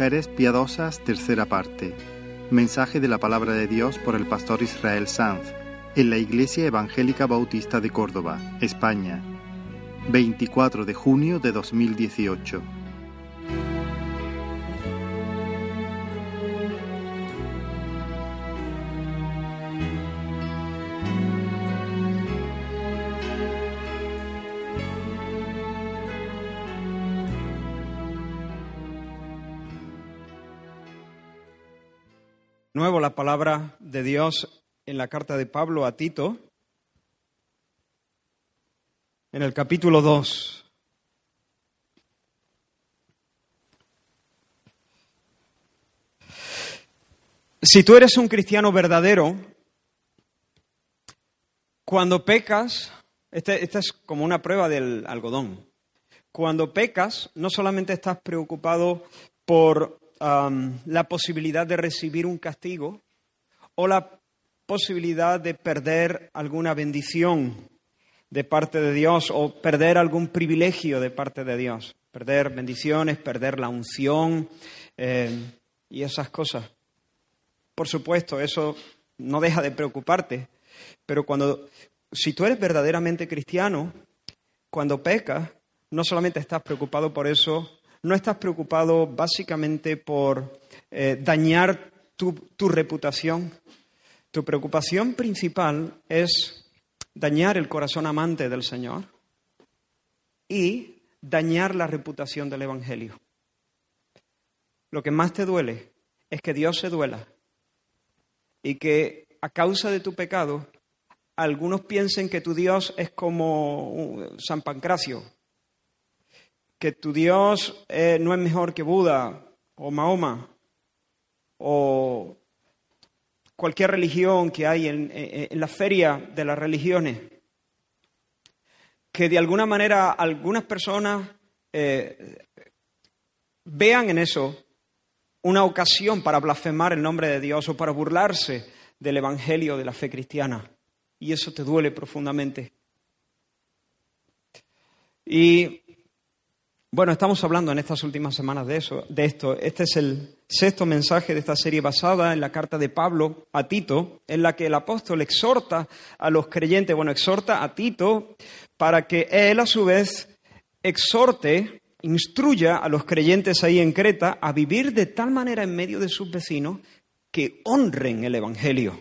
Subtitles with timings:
[0.00, 1.94] Mujeres Piadosas, tercera parte.
[2.50, 5.52] Mensaje de la palabra de Dios por el pastor Israel Sanz
[5.94, 9.22] en la Iglesia Evangélica Bautista de Córdoba, España,
[10.08, 12.79] 24 de junio de 2018.
[33.30, 36.36] Palabra de Dios en la carta de Pablo a Tito,
[39.30, 40.64] en el capítulo 2.
[47.62, 49.36] Si tú eres un cristiano verdadero,
[51.84, 52.92] cuando pecas,
[53.30, 55.64] este, esta es como una prueba del algodón,
[56.32, 59.04] cuando pecas no solamente estás preocupado
[59.44, 63.00] por la posibilidad de recibir un castigo
[63.80, 64.20] o la
[64.66, 67.66] posibilidad de perder alguna bendición
[68.28, 71.96] de parte de Dios o perder algún privilegio de parte de Dios.
[72.10, 74.50] Perder bendiciones, perder la unción
[74.98, 75.30] eh,
[75.88, 76.70] y esas cosas.
[77.74, 78.76] Por supuesto, eso
[79.16, 80.48] no deja de preocuparte,
[81.06, 81.66] pero cuando,
[82.12, 83.94] si tú eres verdaderamente cristiano,
[84.68, 85.48] cuando pecas,
[85.88, 91.90] no solamente estás preocupado por eso, no estás preocupado básicamente por eh, dañar
[92.56, 93.50] tu, reputación.
[94.30, 96.66] Tu preocupación principal es
[97.14, 99.04] dañar el corazón amante del Señor
[100.46, 103.18] y dañar la reputación del Evangelio.
[104.90, 105.92] Lo que más te duele
[106.28, 107.26] es que Dios se duela
[108.62, 110.66] y que a causa de tu pecado
[111.36, 115.22] algunos piensen que tu Dios es como San Pancracio,
[116.78, 120.50] que tu Dios eh, no es mejor que Buda o Mahoma
[121.60, 122.36] o
[123.54, 127.20] cualquier religión que hay en, la feria de las religiones,
[129.12, 131.28] que de alguna manera algunas personas
[131.72, 132.46] eh,
[133.64, 134.64] vean en eso
[135.42, 138.66] una ocasión para blasfemar el nombre de Dios o para burlarse
[138.98, 140.70] del Evangelio de la fe cristiana.
[141.18, 142.72] Y eso te duele profundamente.
[145.26, 145.82] Y
[146.92, 149.56] bueno, estamos hablando en estas últimas semanas de eso, de esto.
[149.56, 153.68] Este es el sexto mensaje de esta serie basada en la carta de Pablo a
[153.68, 155.86] Tito, en la que el apóstol exhorta
[156.18, 158.34] a los creyentes, bueno, exhorta a Tito
[158.76, 160.36] para que él a su vez
[160.82, 166.00] exhorte, instruya a los creyentes ahí en Creta a vivir de tal manera en medio
[166.00, 166.80] de sus vecinos
[167.30, 168.98] que honren el evangelio.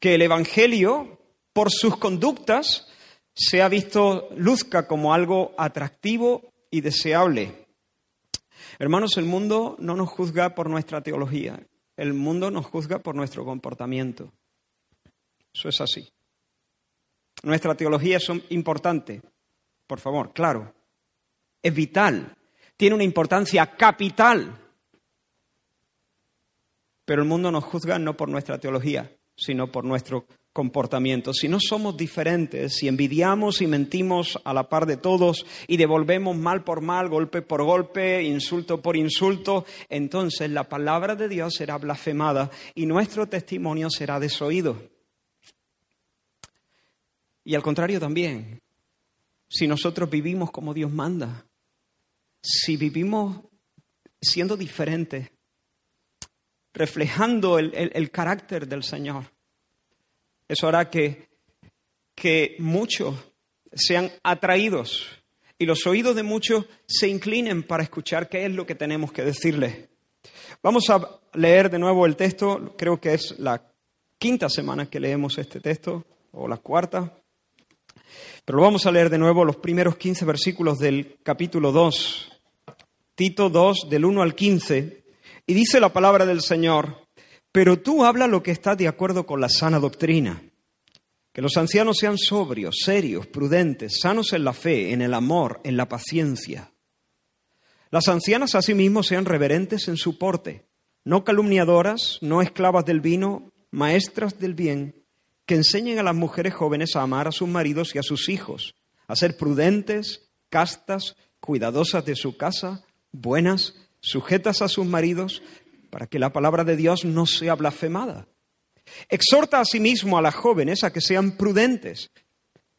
[0.00, 1.18] Que el evangelio,
[1.52, 2.86] por sus conductas,
[3.34, 7.68] sea visto, luzca como algo atractivo y deseable.
[8.78, 11.64] Hermanos, el mundo no nos juzga por nuestra teología,
[11.96, 14.32] el mundo nos juzga por nuestro comportamiento.
[15.54, 16.08] Eso es así.
[17.44, 19.20] Nuestra teología es importante,
[19.86, 20.74] por favor, claro.
[21.62, 22.36] Es vital,
[22.76, 24.58] tiene una importancia capital.
[27.04, 30.41] Pero el mundo nos juzga no por nuestra teología, sino por nuestro comportamiento,
[31.32, 36.36] si no somos diferentes, si envidiamos y mentimos a la par de todos y devolvemos
[36.36, 41.78] mal por mal, golpe por golpe, insulto por insulto, entonces la palabra de Dios será
[41.78, 44.90] blasfemada y nuestro testimonio será desoído.
[47.44, 48.60] Y al contrario también,
[49.48, 51.46] si nosotros vivimos como Dios manda,
[52.42, 53.40] si vivimos
[54.20, 55.30] siendo diferentes,
[56.74, 59.24] reflejando el, el carácter del Señor,
[60.52, 61.28] eso hará que,
[62.14, 63.14] que muchos
[63.72, 65.08] sean atraídos
[65.58, 69.24] y los oídos de muchos se inclinen para escuchar qué es lo que tenemos que
[69.24, 69.88] decirles.
[70.62, 73.66] Vamos a leer de nuevo el texto, creo que es la
[74.18, 77.16] quinta semana que leemos este texto, o la cuarta,
[78.44, 82.30] pero vamos a leer de nuevo los primeros 15 versículos del capítulo 2,
[83.14, 85.02] Tito 2, del 1 al 15,
[85.46, 87.01] y dice la palabra del Señor,
[87.52, 90.42] pero tú habla lo que está de acuerdo con la sana doctrina.
[91.32, 95.76] Que los ancianos sean sobrios, serios, prudentes, sanos en la fe, en el amor, en
[95.76, 96.72] la paciencia.
[97.90, 100.66] Las ancianas asimismo sean reverentes en su porte,
[101.04, 105.04] no calumniadoras, no esclavas del vino, maestras del bien,
[105.46, 108.74] que enseñen a las mujeres jóvenes a amar a sus maridos y a sus hijos,
[109.08, 115.42] a ser prudentes, castas, cuidadosas de su casa, buenas, sujetas a sus maridos,
[115.92, 118.26] para que la palabra de Dios no sea blasfemada.
[119.10, 122.10] Exhorta asimismo a las jóvenes a que sean prudentes,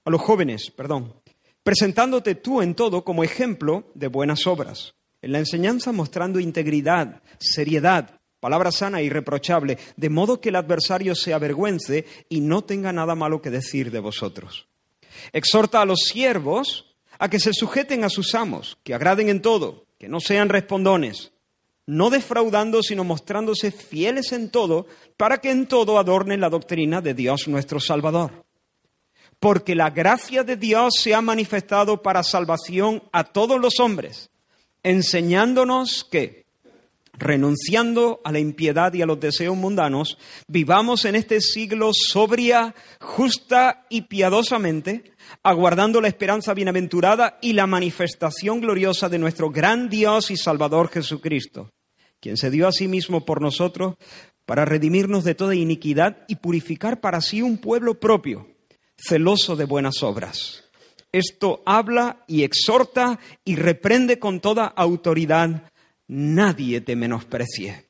[0.04, 1.13] a los jóvenes, perdón,
[1.62, 4.95] presentándote tú en todo como ejemplo de buenas obras.
[5.21, 11.15] en la enseñanza mostrando integridad, seriedad, palabra sana e irreprochable, de modo que el adversario
[11.15, 14.68] se avergüence y no tenga nada malo que decir de vosotros.
[15.31, 19.86] Exhorta a los siervos a que se sujeten a sus amos, que agraden en todo,
[19.98, 21.32] que no sean respondones,
[21.85, 24.88] no defraudando, sino mostrándose fieles en todo,
[25.18, 28.45] para que en todo adornen la doctrina de Dios nuestro Salvador.
[29.39, 34.30] Porque la gracia de Dios se ha manifestado para salvación a todos los hombres,
[34.83, 36.45] enseñándonos que,
[37.13, 43.86] renunciando a la impiedad y a los deseos mundanos, vivamos en este siglo sobria, justa
[43.89, 50.38] y piadosamente, aguardando la esperanza bienaventurada y la manifestación gloriosa de nuestro gran Dios y
[50.38, 51.71] Salvador Jesucristo,
[52.19, 53.95] quien se dio a sí mismo por nosotros
[54.45, 58.47] para redimirnos de toda iniquidad y purificar para sí un pueblo propio,
[58.97, 60.63] celoso de buenas obras.
[61.12, 65.71] Esto habla y exhorta y reprende con toda autoridad.
[66.07, 67.86] Nadie te menosprecie.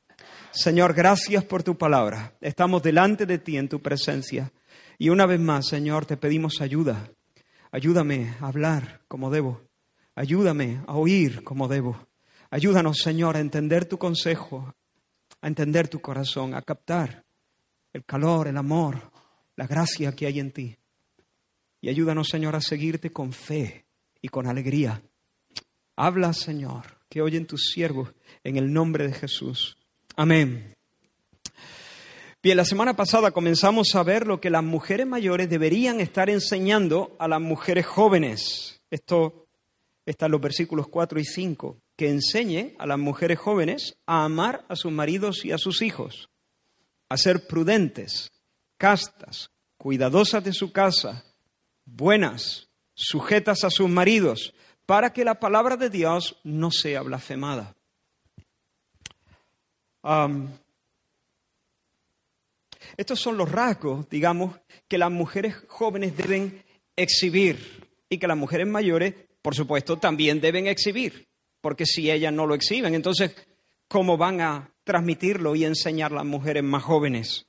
[0.52, 2.34] Señor, gracias por tu palabra.
[2.40, 4.52] Estamos delante de ti en tu presencia.
[4.98, 7.10] Y una vez más, Señor, te pedimos ayuda.
[7.74, 9.60] Ayúdame a hablar como debo.
[10.14, 12.06] Ayúdame a oír como debo.
[12.48, 14.72] Ayúdanos, Señor, a entender tu consejo,
[15.40, 17.24] a entender tu corazón, a captar
[17.92, 19.10] el calor, el amor,
[19.56, 20.78] la gracia que hay en ti.
[21.80, 23.86] Y ayúdanos, Señor, a seguirte con fe
[24.22, 25.02] y con alegría.
[25.96, 29.76] Habla, Señor, que oyen tus siervos en el nombre de Jesús.
[30.14, 30.73] Amén.
[32.44, 37.16] Bien, la semana pasada comenzamos a ver lo que las mujeres mayores deberían estar enseñando
[37.18, 38.82] a las mujeres jóvenes.
[38.90, 39.46] Esto
[40.04, 44.66] está en los versículos 4 y 5, que enseñen a las mujeres jóvenes a amar
[44.68, 46.28] a sus maridos y a sus hijos,
[47.08, 48.30] a ser prudentes,
[48.76, 51.24] castas, cuidadosas de su casa,
[51.86, 54.52] buenas, sujetas a sus maridos,
[54.84, 57.74] para que la palabra de Dios no sea blasfemada.
[62.96, 64.58] Estos son los rasgos, digamos,
[64.88, 66.62] que las mujeres jóvenes deben
[66.96, 67.58] exhibir
[68.08, 71.26] y que las mujeres mayores, por supuesto, también deben exhibir,
[71.60, 73.34] porque si ellas no lo exhiben, entonces,
[73.88, 77.46] ¿cómo van a transmitirlo y enseñar las mujeres más jóvenes?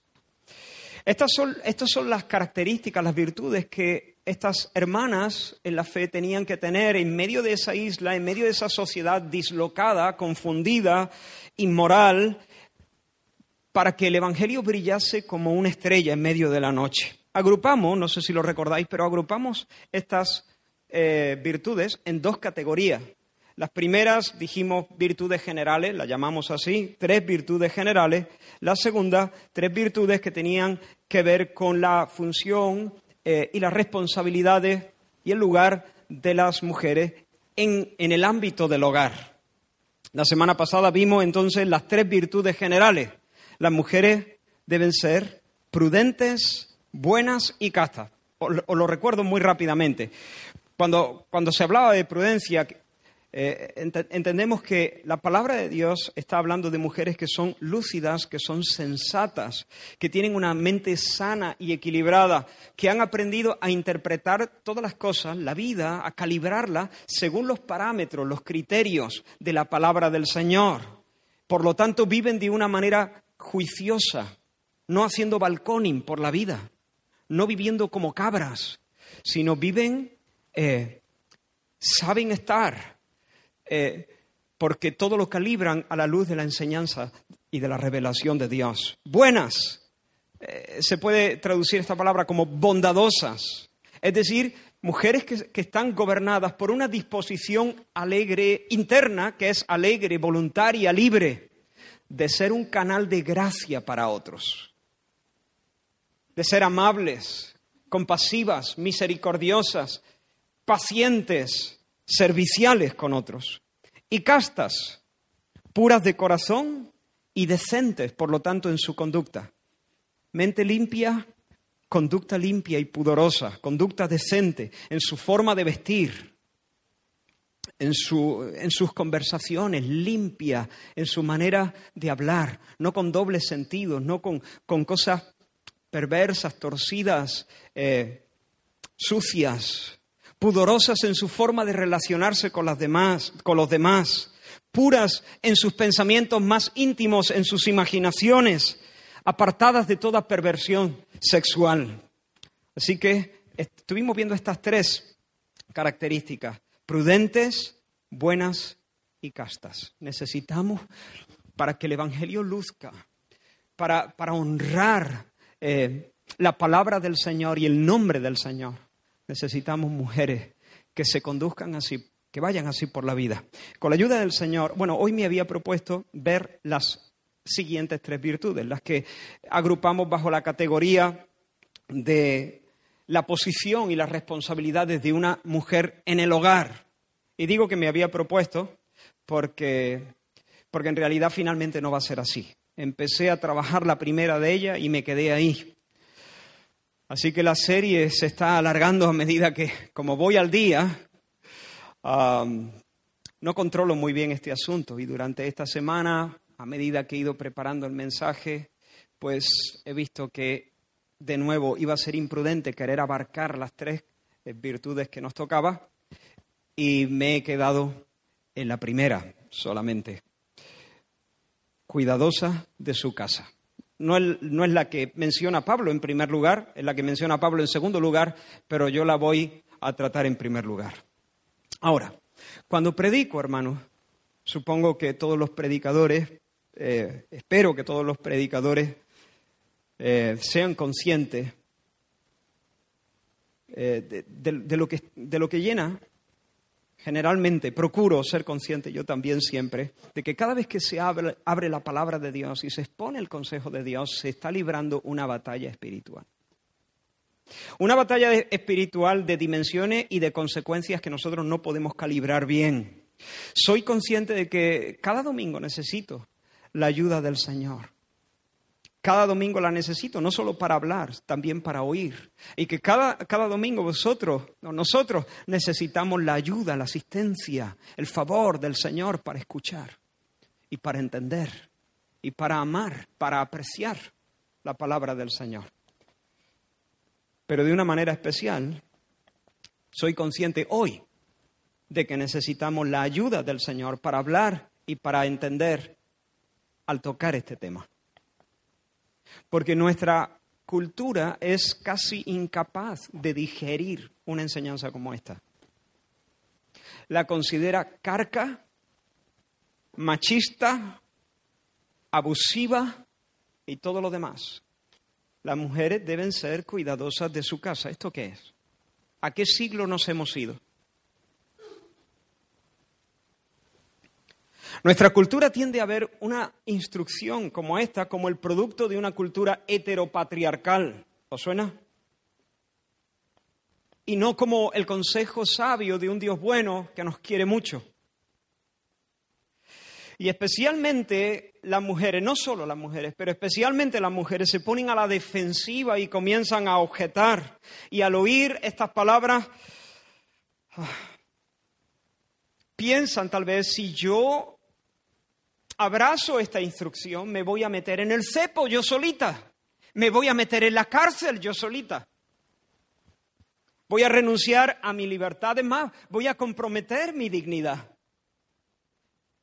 [1.06, 6.48] Estas son, estas son las características, las virtudes que estas hermanas en la fe tenían
[6.48, 11.12] que tener en medio de esa isla, en medio de esa sociedad dislocada, confundida,
[11.58, 12.40] inmoral,
[13.76, 17.20] para que el Evangelio brillase como una estrella en medio de la noche.
[17.34, 20.48] Agrupamos, no sé si lo recordáis, pero agrupamos estas
[20.88, 23.02] eh, virtudes en dos categorías.
[23.58, 28.28] Las primeras dijimos virtudes generales, las llamamos así, tres virtudes generales.
[28.62, 30.80] La segunda, tres virtudes que tenían
[31.10, 32.94] que ver con la función
[33.26, 34.86] eh, y las responsabilidades
[35.26, 37.12] y el lugar de las mujeres
[37.58, 39.36] en el ámbito del hogar.
[40.14, 43.10] La semana pasada vimos entonces las tres virtudes generales
[43.60, 44.26] las mujeres
[44.66, 45.42] deben ser
[45.72, 48.12] prudentes, buenas y castas.
[48.38, 50.12] Os, lo recuerdo muy rápidamente.
[50.78, 52.68] Cuando, cuando se hablaba de prudencia,
[53.38, 53.74] eh,
[54.12, 58.64] entendemos que la palabra de Dios está hablando de mujeres que son lúcidas, que son
[58.64, 59.68] sensatas,
[60.00, 65.36] que tienen una mente sana y equilibrada, que han aprendido a interpretar todas las cosas,
[65.36, 71.04] la vida, a calibrarla según los parámetros, los criterios de la palabra del Señor.
[71.46, 74.38] Por lo tanto, viven de una manera juiciosa,
[74.88, 76.72] no haciendo balconing por la vida,
[77.30, 78.80] no viviendo como cabras,
[79.24, 80.18] sino viven,
[80.54, 81.02] eh,
[81.80, 82.98] saben estar,
[83.66, 84.08] eh,
[84.58, 87.12] porque todo lo calibran a la luz de la enseñanza
[87.52, 88.98] y de la revelación de Dios.
[89.04, 89.82] Buenas,
[90.40, 93.70] eh, se puede traducir esta palabra como bondadosas,
[94.02, 100.20] es decir, mujeres que, que, están gobernadas por una disposición alegre interna, que es alegre,
[100.20, 101.50] voluntaria, libre,
[102.16, 104.74] de ser un canal de gracia para otros,
[106.34, 107.56] de ser amables,
[107.90, 110.02] compasivas, misericordiosas,
[110.64, 113.62] pacientes, serviciales con otros,
[114.10, 115.04] y castas,
[115.74, 116.94] puras de corazón
[117.34, 119.52] y decentes, por lo tanto, en su conducta.
[120.32, 121.28] Mente limpia,
[121.90, 126.35] conducta limpia y pudorosa, conducta decente en su forma de vestir,
[127.80, 134.42] en, sus conversaciones, limpia en su manera de hablar, no con dobles sentidos, no con,
[134.86, 135.24] cosas
[135.90, 138.26] perversas, torcidas, eh,
[138.96, 140.00] sucias,
[140.40, 144.32] pudorosas en su forma de relacionarse con, las demás, con los demás,
[144.72, 148.80] puras en sus pensamientos más íntimos, en sus imaginaciones,
[149.24, 152.02] apartadas de toda perversión sexual.
[152.76, 155.18] Así que estuvimos viendo estas tres
[155.74, 157.78] características prudentes,
[158.10, 158.78] buenas
[159.22, 159.94] y castas.
[160.00, 160.82] Necesitamos,
[161.56, 162.92] para que el Evangelio luzca,
[163.76, 165.26] para, para honrar
[165.60, 168.76] eh, la palabra del Señor y el nombre del Señor,
[169.28, 170.54] necesitamos mujeres
[170.94, 173.44] que se conduzcan así, que vayan así por la vida.
[173.80, 177.14] Con la ayuda del Señor, bueno, hoy me había propuesto ver las
[177.44, 179.06] siguientes tres virtudes, las que
[179.50, 181.28] agrupamos bajo la categoría
[181.88, 182.65] de
[183.08, 186.86] la posición y las responsabilidades de una mujer en el hogar.
[187.38, 188.78] Y digo que me había propuesto
[189.26, 190.04] porque,
[190.72, 192.52] porque en realidad finalmente no va a ser así.
[192.78, 195.76] Empecé a trabajar la primera de ella y me quedé ahí.
[197.08, 201.08] Así que la serie se está alargando a medida que, como voy al día,
[202.04, 207.38] no controlo muy bien este asunto y durante esta semana, a medida que he ido
[207.38, 208.72] preparando el mensaje,
[209.20, 209.46] pues
[209.86, 210.75] he visto que
[211.20, 214.04] de nuevo iba a ser imprudente querer abarcar las tres
[214.44, 215.90] eh, virtudes que nos tocaba
[216.76, 217.94] y me he quedado
[218.54, 220.22] en la primera solamente,
[221.88, 223.50] cuidadosa de su casa.
[223.98, 227.62] No no es, la que menciona Pablo en primer lugar, es la que menciona Pablo
[227.62, 228.36] en segundo lugar,
[228.68, 230.94] pero yo la voy a tratar en primer lugar.
[231.80, 232.14] Ahora,
[232.68, 233.80] cuando predico, hermanos,
[234.44, 236.30] supongo que todos los predicadores,
[236.74, 238.96] eh, espero que todos los predicadores
[239.98, 241.54] eh, sean conscientes
[243.70, 246.00] eh, de, lo que, de lo que llena
[246.98, 251.70] generalmente procuro ser consciente yo también siempre de que cada vez que se abre, abre,
[251.70, 255.26] la palabra de Dios y se expone el consejo de Dios, se está librando una
[255.26, 256.26] batalla espiritual.
[257.78, 263.04] Una batalla espiritual de dimensiones y de consecuencias que nosotros no podemos calibrar bien.
[263.54, 266.28] Soy consciente de que cada domingo necesito
[266.74, 267.95] la ayuda del Señor.
[269.06, 272.32] Cada domingo la necesito, no solo para hablar, también para oír.
[272.56, 278.76] Y que cada, cada domingo vosotros, nosotros necesitamos la ayuda, la asistencia, el favor del
[278.76, 279.92] Señor para escuchar
[280.72, 281.70] y para entender
[282.24, 283.96] y para amar, para apreciar
[284.64, 285.66] la palabra del Señor.
[287.46, 288.82] Pero de una manera especial,
[289.92, 291.04] soy consciente hoy
[291.90, 295.96] de que necesitamos la ayuda del Señor para hablar y para entender
[296.88, 297.88] al tocar este tema
[299.50, 305.42] porque nuestra cultura es casi incapaz de digerir una enseñanza como esta.
[307.08, 308.66] La considera carca,
[309.96, 311.02] machista,
[312.12, 313.06] abusiva
[313.66, 314.64] y todo lo demás.
[315.44, 317.90] Las mujeres deben ser cuidadosas de su casa.
[317.90, 318.54] ¿Esto qué es?
[319.22, 320.60] ¿A qué siglo nos hemos ido?
[324.84, 329.64] Nuestra cultura tiende a ver una instrucción como esta como el producto de una cultura
[329.68, 331.06] heteropatriarcal.
[331.30, 331.74] ¿Os suena?
[334.06, 337.84] Y no como el consejo sabio de un Dios bueno que nos quiere mucho.
[340.18, 344.96] Y especialmente las mujeres, no solo las mujeres, pero especialmente las mujeres se ponen a
[344.96, 347.60] la defensiva y comienzan a objetar.
[347.90, 349.48] Y al oír estas palabras,
[350.78, 350.88] ah,
[352.76, 354.55] piensan tal vez si yo
[355.78, 359.52] abrazo esta instrucción, me voy a meter en el cepo yo solita,
[359.94, 362.08] me voy a meter en la cárcel yo solita.
[363.88, 367.92] Voy a renunciar a mi libertad, de más, voy a comprometer mi dignidad.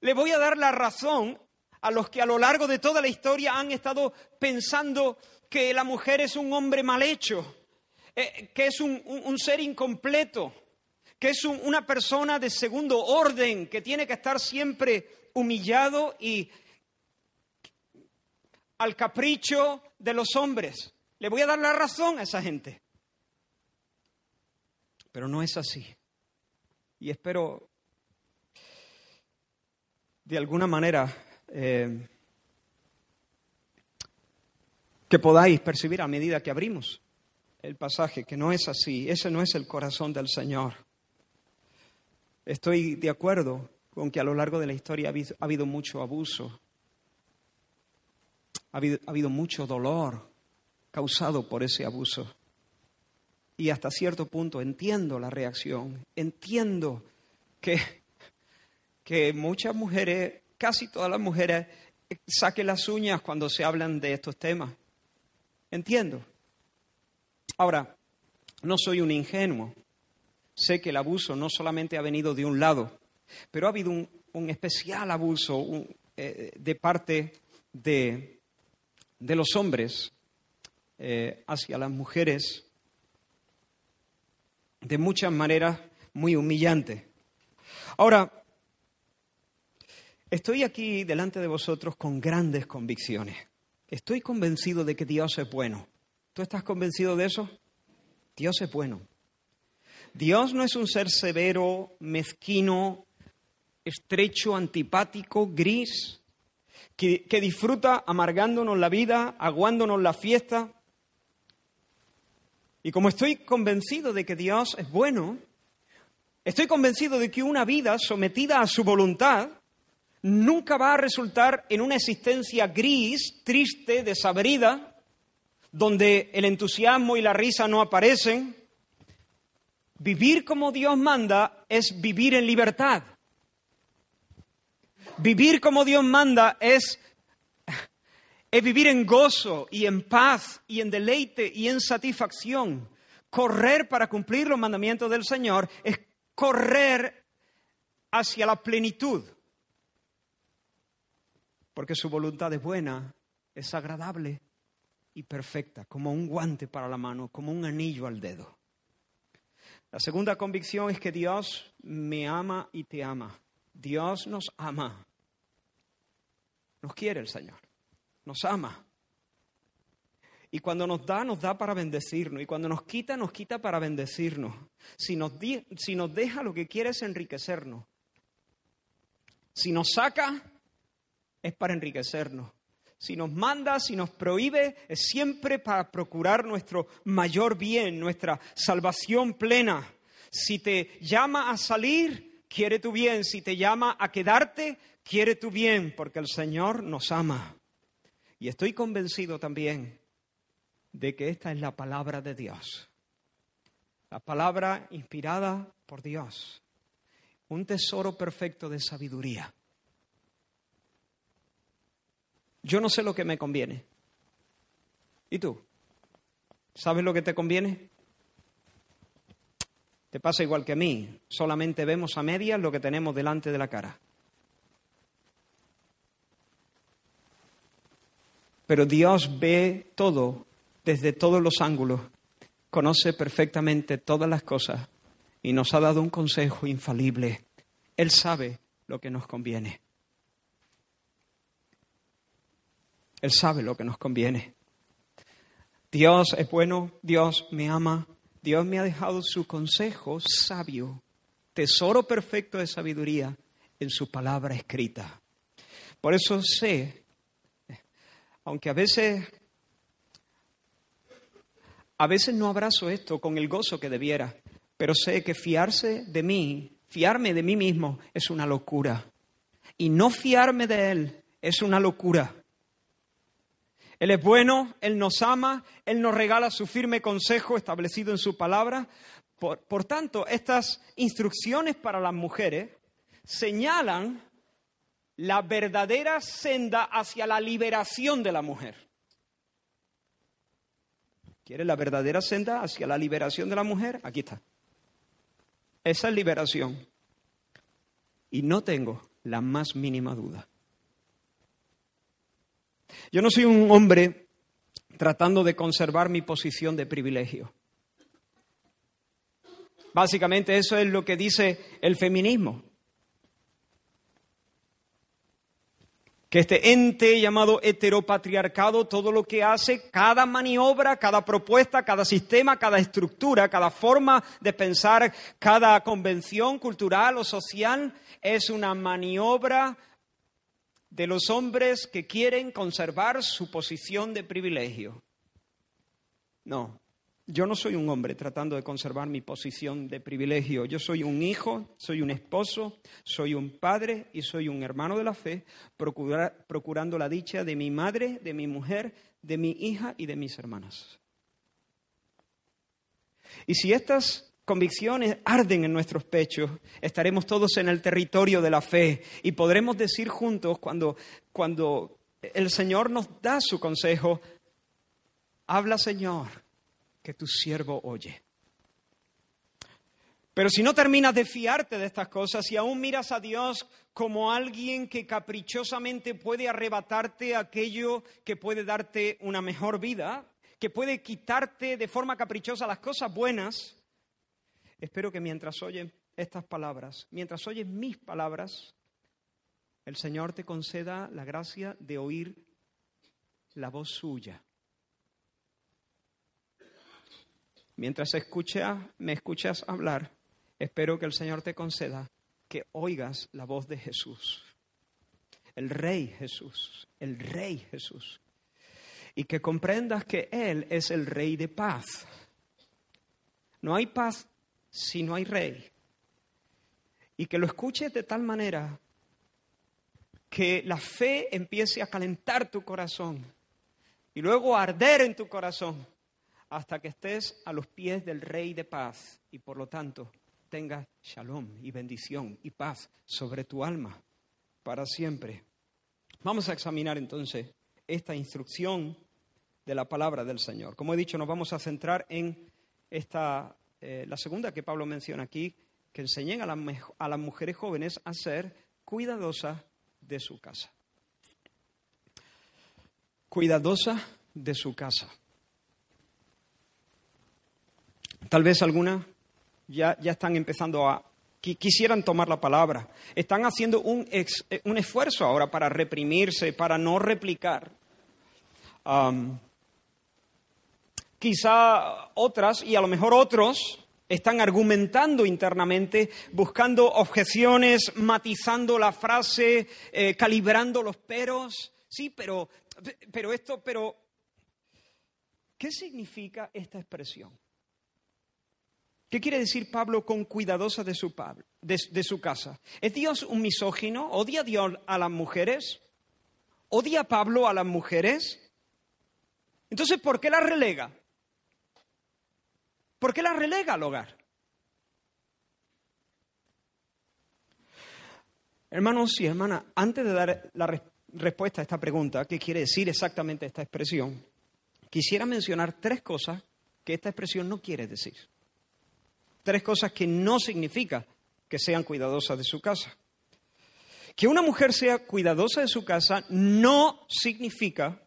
[0.00, 1.38] Le voy a dar la razón
[1.80, 5.84] a los que a lo largo de toda la historia han estado pensando que la
[5.84, 7.56] mujer es un hombre mal hecho,
[8.16, 10.52] eh, que es un, ser incompleto,
[11.18, 16.50] que es una persona de segundo orden, que tiene que estar siempre humillado y
[18.78, 20.92] al capricho de los hombres.
[21.18, 22.82] Le voy a dar la razón a esa gente.
[25.12, 25.86] Pero no es así.
[26.98, 27.68] Y espero
[30.24, 31.14] de alguna manera
[31.48, 32.08] eh,
[35.08, 37.02] que podáis percibir a medida que abrimos
[37.60, 39.08] el pasaje que no es así.
[39.08, 40.74] Ese no es el corazón del Señor.
[42.44, 46.60] Estoy de acuerdo con que a lo largo de la historia ha habido, mucho abuso,
[48.72, 50.30] ha habido, ha habido mucho dolor
[50.90, 52.34] causado por ese abuso.
[53.56, 57.02] Y hasta cierto punto entiendo la reacción, entiendo
[57.60, 57.78] que,
[59.04, 61.66] que muchas mujeres, casi todas las mujeres,
[62.26, 64.72] saquen las uñas cuando se hablan de estos temas.
[65.70, 66.24] Entiendo.
[67.58, 67.94] Ahora,
[68.62, 69.74] no soy un ingenuo.
[70.54, 72.98] Sé que el abuso no solamente ha venido de un lado,
[73.50, 75.64] pero ha habido un, especial abuso
[76.16, 77.32] eh, de parte
[77.72, 78.40] de,
[79.20, 80.12] los hombres
[80.98, 82.64] eh, hacia las mujeres
[84.80, 85.78] de muchas maneras
[86.12, 87.02] muy humillantes.
[87.96, 88.42] Ahora,
[90.32, 93.36] Estoy aquí delante de vosotros con grandes convicciones.
[93.86, 95.86] Estoy convencido de que Dios es bueno.
[96.32, 97.50] ¿Tú estás convencido de eso?
[98.34, 99.02] Dios es bueno.
[100.14, 103.04] Dios no es un ser severo, mezquino,
[103.84, 106.20] estrecho, antipático, gris,
[106.96, 110.72] que, disfruta amargándonos la vida, aguándonos la fiesta.
[112.82, 115.38] Y como estoy convencido de que Dios es bueno,
[116.44, 119.48] estoy convencido de que una vida sometida a su voluntad
[120.22, 124.96] nunca va a resultar en una existencia gris, triste, desabrida,
[125.72, 128.54] donde el entusiasmo y la risa no aparecen.
[129.98, 133.02] Vivir como Dios manda es vivir en libertad.
[135.18, 136.98] Vivir como Dios manda es,
[138.50, 142.88] es vivir en gozo y en paz y en deleite y en satisfacción.
[143.30, 146.00] Correr para cumplir los mandamientos del Señor es
[146.34, 147.24] correr
[148.10, 149.24] hacia la plenitud.
[151.74, 153.14] Porque su voluntad es buena,
[153.54, 154.40] es agradable
[155.14, 158.58] y perfecta, como un guante para la mano, como un anillo al dedo.
[159.90, 163.38] La segunda convicción es que Dios me ama y te ama.
[163.82, 165.04] Dios nos ama.
[166.80, 167.58] Nos quiere el Señor.
[168.24, 168.84] Nos ama.
[170.52, 172.42] Y cuando nos da, nos da para bendecirnos.
[172.42, 174.54] Y cuando nos quita, nos quita para bendecirnos.
[174.96, 175.32] Si nos,
[175.76, 177.84] si nos deja, lo que quiere es enriquecernos.
[179.52, 180.42] Si nos saca,
[181.42, 182.52] es para enriquecernos.
[182.98, 189.34] Si nos manda, si nos prohíbe, es siempre para procurar nuestro mayor bien, nuestra salvación
[189.34, 189.92] plena.
[190.30, 193.24] Si te llama a salir, quiere tu bien.
[193.24, 197.56] Si te llama a quedarte, quiere tu bien, porque el Señor nos ama.
[198.38, 199.98] Y estoy convencido también
[200.92, 202.90] de que esta es la palabra de Dios.
[204.10, 206.62] La palabra inspirada por Dios.
[207.48, 209.52] Un tesoro perfecto de sabiduría.
[212.62, 213.84] Yo no sé lo que me conviene.
[215.30, 215.60] ¿Y tú?
[216.74, 217.91] ¿Sabes lo que te conviene?
[220.12, 221.08] Te pasa igual que a mí.
[221.26, 223.98] Solamente vemos a medias lo que tenemos delante de la cara.
[228.66, 230.44] Pero Dios ve todo
[230.84, 232.02] desde todos los ángulos,
[232.68, 234.86] conoce perfectamente todas las cosas
[235.42, 237.46] y nos ha dado un consejo infalible.
[237.96, 239.80] Él sabe lo que nos conviene.
[243.22, 244.52] Él sabe lo que nos conviene.
[245.90, 248.06] Dios es bueno, Dios me ama,
[248.42, 251.00] Dios me ha dejado su consejo sabio,
[251.54, 253.36] tesoro perfecto de sabiduría
[253.78, 255.20] en su palabra escrita.
[256.00, 257.04] Por eso sé,
[258.44, 259.24] aunque a veces
[261.96, 264.36] a veces no abrazo esto con el gozo que debiera,
[264.76, 269.08] pero sé que fiarse de mí, fiarme de mí mismo es una locura.
[269.78, 272.34] Y no fiarme de Él es una locura.
[274.02, 278.36] Él es bueno, Él nos ama, Él nos regala su firme consejo establecido en su
[278.36, 278.88] palabra.
[279.38, 282.70] Por, tanto, estas instrucciones para las mujeres
[283.22, 284.20] señalan
[285.18, 288.74] la verdadera senda hacia la liberación de la mujer.
[291.44, 294.00] ¿Quieres la verdadera senda hacia la liberación de la mujer?
[294.02, 294.42] Aquí está.
[295.84, 296.88] Esa es liberación.
[298.32, 300.48] Y no tengo la más mínima duda.
[303.10, 304.26] Yo no soy un hombre
[304.96, 307.52] tratando de conservar mi posición de privilegio.
[309.92, 312.62] Básicamente eso es lo que dice el feminismo.
[316.30, 322.58] Que este ente llamado heteropatriarcado, todo lo que hace, cada maniobra, cada propuesta, cada sistema,
[322.58, 329.76] cada estructura, cada forma de pensar, cada convención cultural o social, es una maniobra
[330.92, 335.02] de los hombres que quieren conservar su posición de privilegio.
[336.44, 336.80] No,
[337.26, 340.66] yo no soy un hombre tratando de conservar mi posición de privilegio.
[340.66, 345.04] Yo soy un hijo, soy un esposo, soy un padre y soy un hermano de
[345.04, 345.46] la fe,
[345.78, 350.38] procurando la dicha de mi madre, de mi mujer, de mi hija y de mis
[350.38, 350.98] hermanas.
[353.46, 356.50] Y si estas convicciones arden en nuestros pechos,
[356.80, 360.96] estaremos todos en el territorio de la fe y podremos decir juntos cuando,
[361.32, 364.20] cuando el Señor nos da su consejo,
[365.46, 366.28] habla Señor,
[367.02, 368.22] que tu siervo oye.
[370.34, 374.32] Pero si no terminas de fiarte de estas cosas y aún miras a Dios como
[374.32, 380.24] alguien que caprichosamente puede arrebatarte aquello que puede darte una mejor vida,
[380.58, 383.76] que puede quitarte de forma caprichosa las cosas buenas,
[384.82, 388.74] Espero que mientras oyes estas palabras, mientras oyes mis palabras,
[389.84, 392.34] el Señor te conceda la gracia de oír
[393.54, 394.42] la voz suya.
[397.76, 400.10] Mientras escucha, me escuchas hablar,
[400.58, 402.10] espero que el Señor te conceda
[402.48, 404.44] que oigas la voz de Jesús,
[405.54, 408.20] el Rey Jesús, el Rey Jesús,
[409.14, 411.86] y que comprendas que Él es el Rey de paz.
[413.60, 414.28] No hay paz
[414.72, 415.70] si no hay Rey.
[417.16, 418.80] Y que lo escuches de tal manera
[420.28, 423.22] que la fe empiece a calentar tu corazón
[424.14, 425.86] y luego a arder en tu corazón
[426.48, 430.10] hasta que estés a los pies del Rey de paz y por lo tanto
[430.48, 434.02] tengas shalom y bendición y paz sobre tu alma
[434.62, 435.44] para siempre.
[436.22, 437.54] Vamos a examinar entonces
[437.86, 438.96] esta instrucción
[439.64, 440.76] de la palabra del Señor.
[440.76, 442.50] Como he dicho, nos vamos a centrar en
[442.90, 445.54] esta, eh, la segunda que Pablo menciona aquí,
[445.92, 449.60] que enseñen a, las mujeres jóvenes a ser cuidadosas
[450.00, 450.72] de su casa.
[453.28, 454.00] Cuidadosa
[454.32, 455.08] de su casa.
[458.28, 459.04] Tal vez algunas
[459.66, 461.04] ya, ya están empezando a
[461.40, 462.88] quisieran tomar la palabra.
[463.16, 464.08] Están haciendo un,
[464.64, 467.72] un esfuerzo ahora para reprimirse, para no replicar.
[471.22, 479.68] Quizá otras, y a lo mejor otros, están argumentando internamente, buscando objeciones, matizando la frase,
[479.92, 481.72] eh, calibrando los peros.
[481.88, 482.48] Sí, pero,
[483.12, 483.94] pero esto, pero,
[485.56, 487.30] ¿qué significa esta expresión?
[489.08, 491.14] ¿Qué quiere decir Pablo con cuidadosa de su,
[491.60, 492.58] de su casa?
[492.80, 494.10] ¿Es Dios un misógino?
[494.10, 495.82] ¿Odia a Dios a las mujeres?
[496.68, 498.40] ¿Odia Pablo a las mujeres?
[499.70, 500.90] Entonces, ¿por qué las relega?
[503.02, 504.16] ¿Por qué la relega al hogar?
[508.70, 513.46] Hermanos y hermanas, antes de dar la respuesta a esta pregunta, ¿qué quiere decir exactamente
[513.46, 514.24] esta expresión?
[514.88, 516.44] Quisiera mencionar tres cosas
[516.84, 518.14] que esta expresión no quiere decir.
[519.42, 521.04] Tres cosas que no significa
[521.48, 522.96] que sean cuidadosas de su casa.
[524.14, 528.00] Que una mujer sea cuidadosa de su casa no significa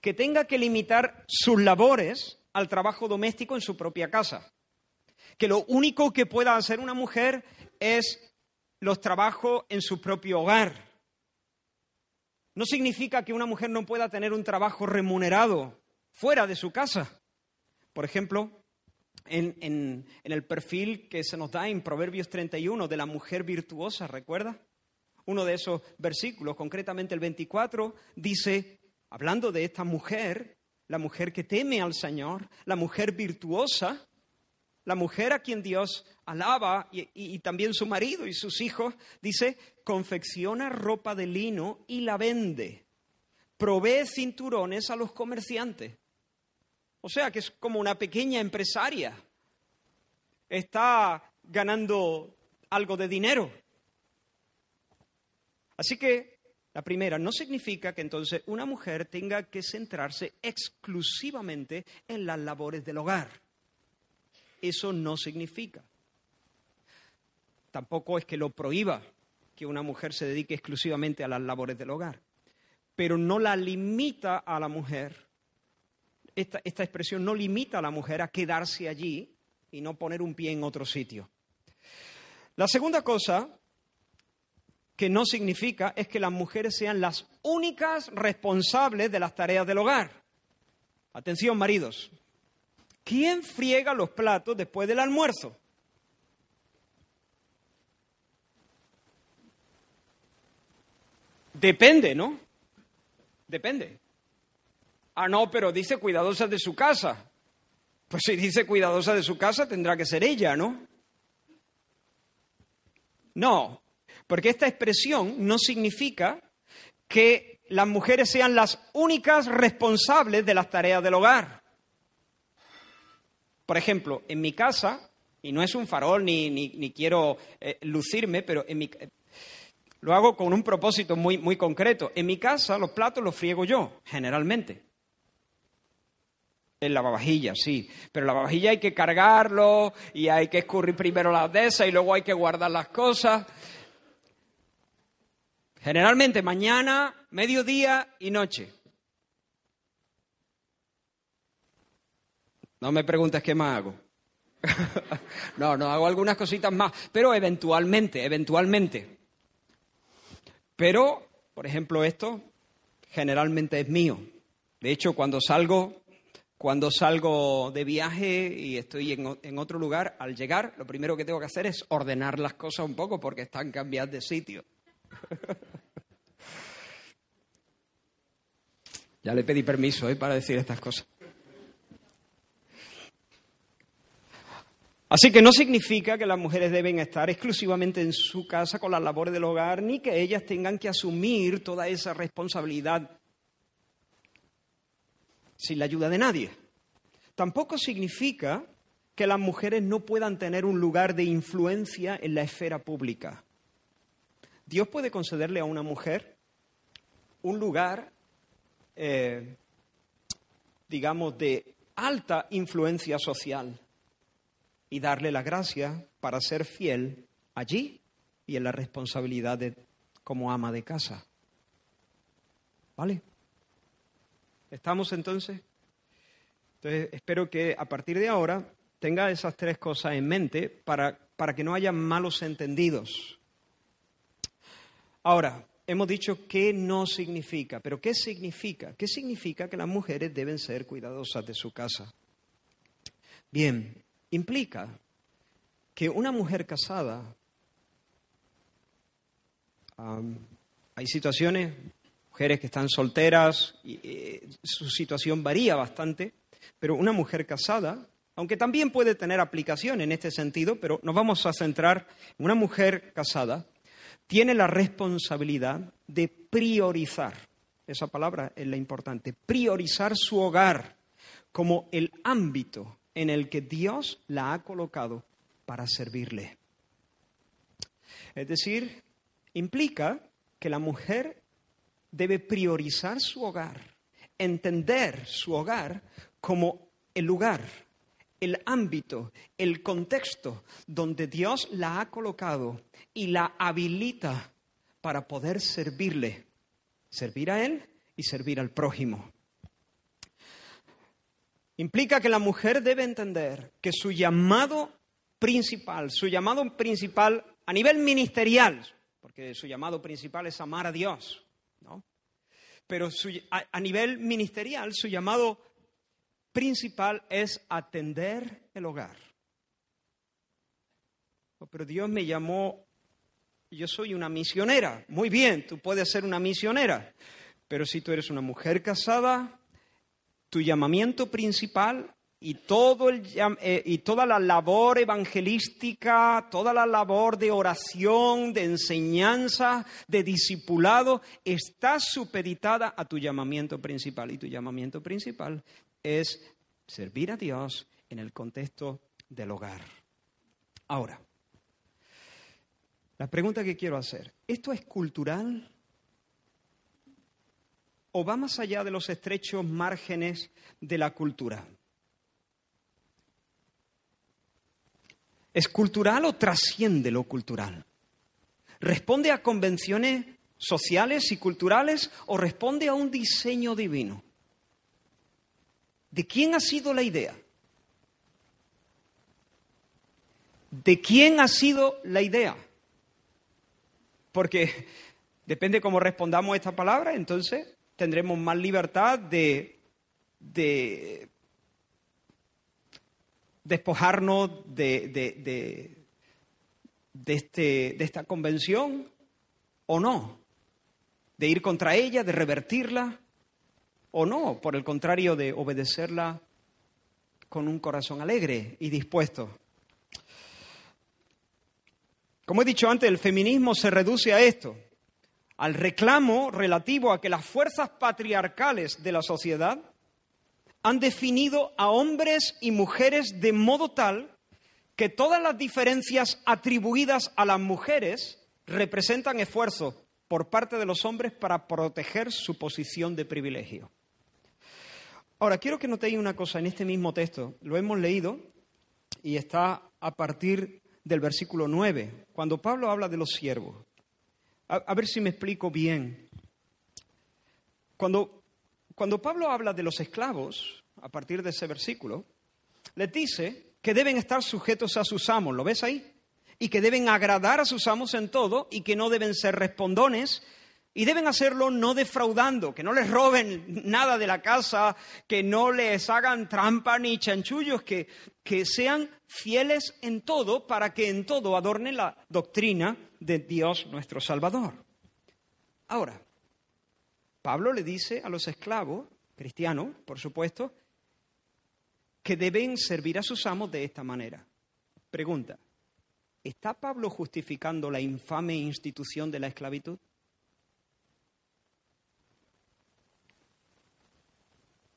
[0.00, 4.52] que tenga que limitar sus labores al trabajo doméstico en su propia casa.
[5.36, 7.44] Que lo único que pueda hacer una mujer
[7.80, 8.34] es
[8.80, 10.88] los trabajos en su propio hogar.
[12.54, 15.80] No significa que una mujer no pueda tener un trabajo remunerado
[16.10, 17.20] fuera de su casa.
[17.92, 18.50] Por ejemplo,
[19.26, 24.60] en, el perfil que se nos da en Proverbios 31 de la mujer virtuosa, ¿recuerda?
[25.26, 28.80] Uno de esos versículos, concretamente el 24, dice,
[29.10, 30.57] hablando de esta mujer,
[30.88, 34.06] la mujer que teme al Señor, la mujer virtuosa,
[34.84, 40.70] la mujer a quien Dios alaba y, también su marido y sus hijos, dice, confecciona
[40.70, 42.86] ropa de lino y la vende,
[43.58, 45.96] provee cinturones a los comerciantes.
[47.02, 49.14] O sea que es como una pequeña empresaria.
[50.48, 52.34] Está ganando
[52.70, 53.52] algo de dinero.
[55.76, 56.37] Así que
[56.78, 62.84] la primera, no significa que entonces una mujer tenga que centrarse exclusivamente en las labores
[62.84, 63.28] del hogar.
[64.62, 65.82] Eso no significa.
[67.72, 69.02] Tampoco es que lo prohíba
[69.56, 72.20] que una mujer se dedique exclusivamente a las labores del hogar,
[72.94, 75.16] pero no la limita a la mujer.
[76.36, 79.34] Esta, esta expresión no limita a la mujer a quedarse allí
[79.72, 81.28] y no poner un pie en otro sitio.
[82.54, 83.57] La segunda cosa
[84.98, 89.78] que no significa es que las mujeres sean las únicas responsables de las tareas del
[89.78, 90.10] hogar.
[91.12, 92.10] Atención, maridos.
[93.04, 95.56] ¿Quién friega los platos después del almuerzo?
[101.54, 102.36] Depende, ¿no?
[103.46, 104.00] Depende.
[105.14, 107.30] Ah, no, pero dice cuidadosa de su casa.
[108.08, 110.88] Pues si dice cuidadosa de su casa, tendrá que ser ella, ¿no?
[113.34, 113.80] No,
[114.28, 116.40] porque esta expresión no significa
[117.08, 121.62] que las mujeres sean las únicas responsables de las tareas del hogar.
[123.66, 125.10] Por ejemplo, en mi casa,
[125.42, 128.90] y no es un farol ni, ni, quiero eh, lucirme, pero en mi,
[130.00, 132.12] lo hago con un propósito muy, muy concreto.
[132.14, 134.82] En mi casa los platos los friego yo, generalmente.
[136.80, 137.90] En lavavajillas, sí.
[138.12, 142.14] Pero la lavavajilla hay que cargarlo y hay que escurrir primero las de y luego
[142.14, 143.46] hay que guardar las cosas.
[145.80, 148.72] Generalmente mañana, mediodía y noche.
[152.80, 153.94] No me preguntes qué más hago.
[155.56, 159.18] no, no hago algunas cositas más, pero eventualmente, eventualmente.
[160.76, 162.40] Pero, por ejemplo, esto
[163.10, 164.20] generalmente es mío.
[164.80, 166.02] De hecho, cuando salgo,
[166.56, 171.24] cuando salgo de viaje y estoy en, en, otro lugar, al llegar, lo primero que
[171.24, 174.64] tengo que hacer es ordenar las cosas un poco porque están cambiadas de sitio.
[179.22, 180.16] ya le pedí permiso ¿eh?
[180.16, 181.06] para decir estas cosas.
[185.10, 189.02] Así que no significa que las mujeres deben estar exclusivamente en su casa con las
[189.02, 193.18] labores del hogar, ni que ellas tengan que asumir toda esa responsabilidad
[195.56, 196.50] sin la ayuda de nadie.
[197.34, 198.64] Tampoco significa
[199.14, 203.44] que las mujeres no puedan tener un lugar de influencia en la esfera pública.
[204.68, 206.36] Dios puede concederle a una mujer
[207.40, 208.12] un lugar,
[208.96, 209.56] eh,
[210.88, 213.80] digamos, de alta influencia social
[214.90, 217.98] y darle la gracia para ser fiel allí
[218.46, 219.74] y en la responsabilidad de,
[220.22, 221.24] como ama de casa.
[222.94, 223.22] ¿Vale?
[224.70, 225.62] ¿Estamos entonces?
[226.74, 231.54] Entonces, espero que a partir de ahora tenga esas tres cosas en mente para, para
[231.54, 233.38] que no haya malos entendidos.
[235.22, 238.94] Ahora, hemos dicho qué no significa, pero ¿qué significa?
[238.94, 242.12] ¿Qué significa que las mujeres deben ser cuidadosas de su casa?
[243.50, 244.98] Bien, implica
[245.94, 247.34] que una mujer casada,
[249.96, 251.74] hay situaciones,
[252.30, 256.34] mujeres que están solteras, y, eh, su situación varía bastante,
[256.78, 261.46] pero una mujer casada, aunque también puede tener aplicación en este sentido, pero nos vamos
[261.46, 262.06] a centrar
[262.38, 263.66] en una mujer casada,
[264.28, 267.34] tiene la responsabilidad de priorizar,
[267.86, 270.96] esa palabra es la importante, priorizar su hogar
[271.50, 275.24] como el ámbito en el que Dios la ha colocado
[275.64, 276.58] para servirle.
[278.34, 279.02] Es decir,
[279.54, 280.20] implica
[280.58, 281.42] que la mujer
[282.10, 283.96] debe priorizar su hogar,
[284.36, 286.02] entender su hogar
[286.40, 287.62] como el lugar,
[288.40, 292.80] el ámbito, el contexto donde Dios la ha colocado
[293.14, 294.52] y la habilita
[295.00, 296.44] para poder servirle,
[297.08, 297.84] servir a Él
[298.16, 299.32] y servir al prójimo.
[301.76, 304.92] Implica que la mujer debe entender que su llamado
[305.38, 308.84] principal, su llamado principal a nivel ministerial,
[309.20, 311.44] porque su llamado principal es amar a Dios,
[311.80, 312.02] ¿no?
[312.88, 313.10] Pero
[313.50, 315.60] a, nivel ministerial, su llamado
[316.58, 319.16] principal es atender el hogar.
[321.60, 322.84] Oh, pero Dios me llamó,
[323.70, 325.04] yo soy una misionera.
[325.06, 327.14] Muy bien, tú puedes ser una misionera,
[327.68, 329.56] pero si tú eres una mujer casada,
[330.50, 333.22] tu llamamiento principal y, todo el,
[333.60, 341.22] eh, y toda la labor evangelística, toda la labor de oración, de enseñanza, de discipulado,
[341.44, 344.32] está supeditada a tu llamamiento principal.
[344.32, 345.62] Y tu llamamiento principal
[346.02, 346.40] es
[346.86, 349.82] servir a Dios en el contexto del hogar.
[350.88, 351.20] Ahora,
[353.18, 355.70] la pregunta que quiero hacer, ¿esto es cultural
[358.12, 361.66] o va más allá de los estrechos márgenes de la cultura?
[365.52, 367.84] ¿Es cultural o trasciende lo cultural?
[368.80, 370.24] ¿Responde a convenciones
[370.56, 374.22] sociales y culturales o responde a un diseño divino?
[376.10, 377.36] ¿De quién ha sido la idea?
[380.70, 382.56] ¿De quién ha sido la idea?
[384.32, 384.86] Porque
[385.46, 389.78] depende cómo respondamos esta palabra, entonces tendremos más libertad de,
[393.64, 395.96] despojarnos de,
[397.26, 399.10] este, de esta convención
[399.86, 400.38] o no,
[401.36, 403.18] de ir contra ella, de revertirla
[404.10, 406.40] o no, por el contrario, de obedecerla
[407.48, 409.50] con un corazón alegre y dispuesto.
[412.44, 414.76] Como he dicho antes, el feminismo se reduce a esto
[415.58, 419.78] al reclamo relativo a que las fuerzas patriarcales de la sociedad
[420.82, 424.34] han definido a hombres y mujeres de modo tal
[424.94, 431.32] que todas las diferencias atribuidas a las mujeres representan esfuerzo por parte de los hombres
[431.32, 433.90] para proteger su posición de privilegio.
[435.40, 437.54] Ahora, quiero que notéis una cosa en este mismo texto.
[437.62, 438.40] Lo hemos leído
[439.22, 443.76] y está a partir del versículo 9, cuando Pablo habla de los siervos.
[444.66, 446.28] A, ver si me explico bien.
[447.96, 448.42] Cuando,
[448.96, 452.24] cuando Pablo habla de los esclavos, a partir de ese versículo,
[452.96, 456.14] les dice que deben estar sujetos a sus amos, ¿lo ves ahí?
[456.58, 460.42] Y que deben agradar a sus amos en todo y que no deben ser respondones,
[460.94, 464.96] Y deben hacerlo no defraudando, que no les roben nada de la casa,
[465.26, 468.08] que no les hagan trampa ni chanchullos, que,
[468.42, 474.20] que sean fieles en todo para que en todo adornen la doctrina de Dios nuestro
[474.20, 474.84] Salvador.
[475.88, 476.20] Ahora,
[477.42, 480.72] Pablo le dice a los esclavos, cristianos, por supuesto,
[482.22, 484.44] que deben servir a sus amos de esta manera.
[485.10, 485.58] Pregunta,
[486.44, 489.98] ¿está Pablo justificando la infame institución de la esclavitud?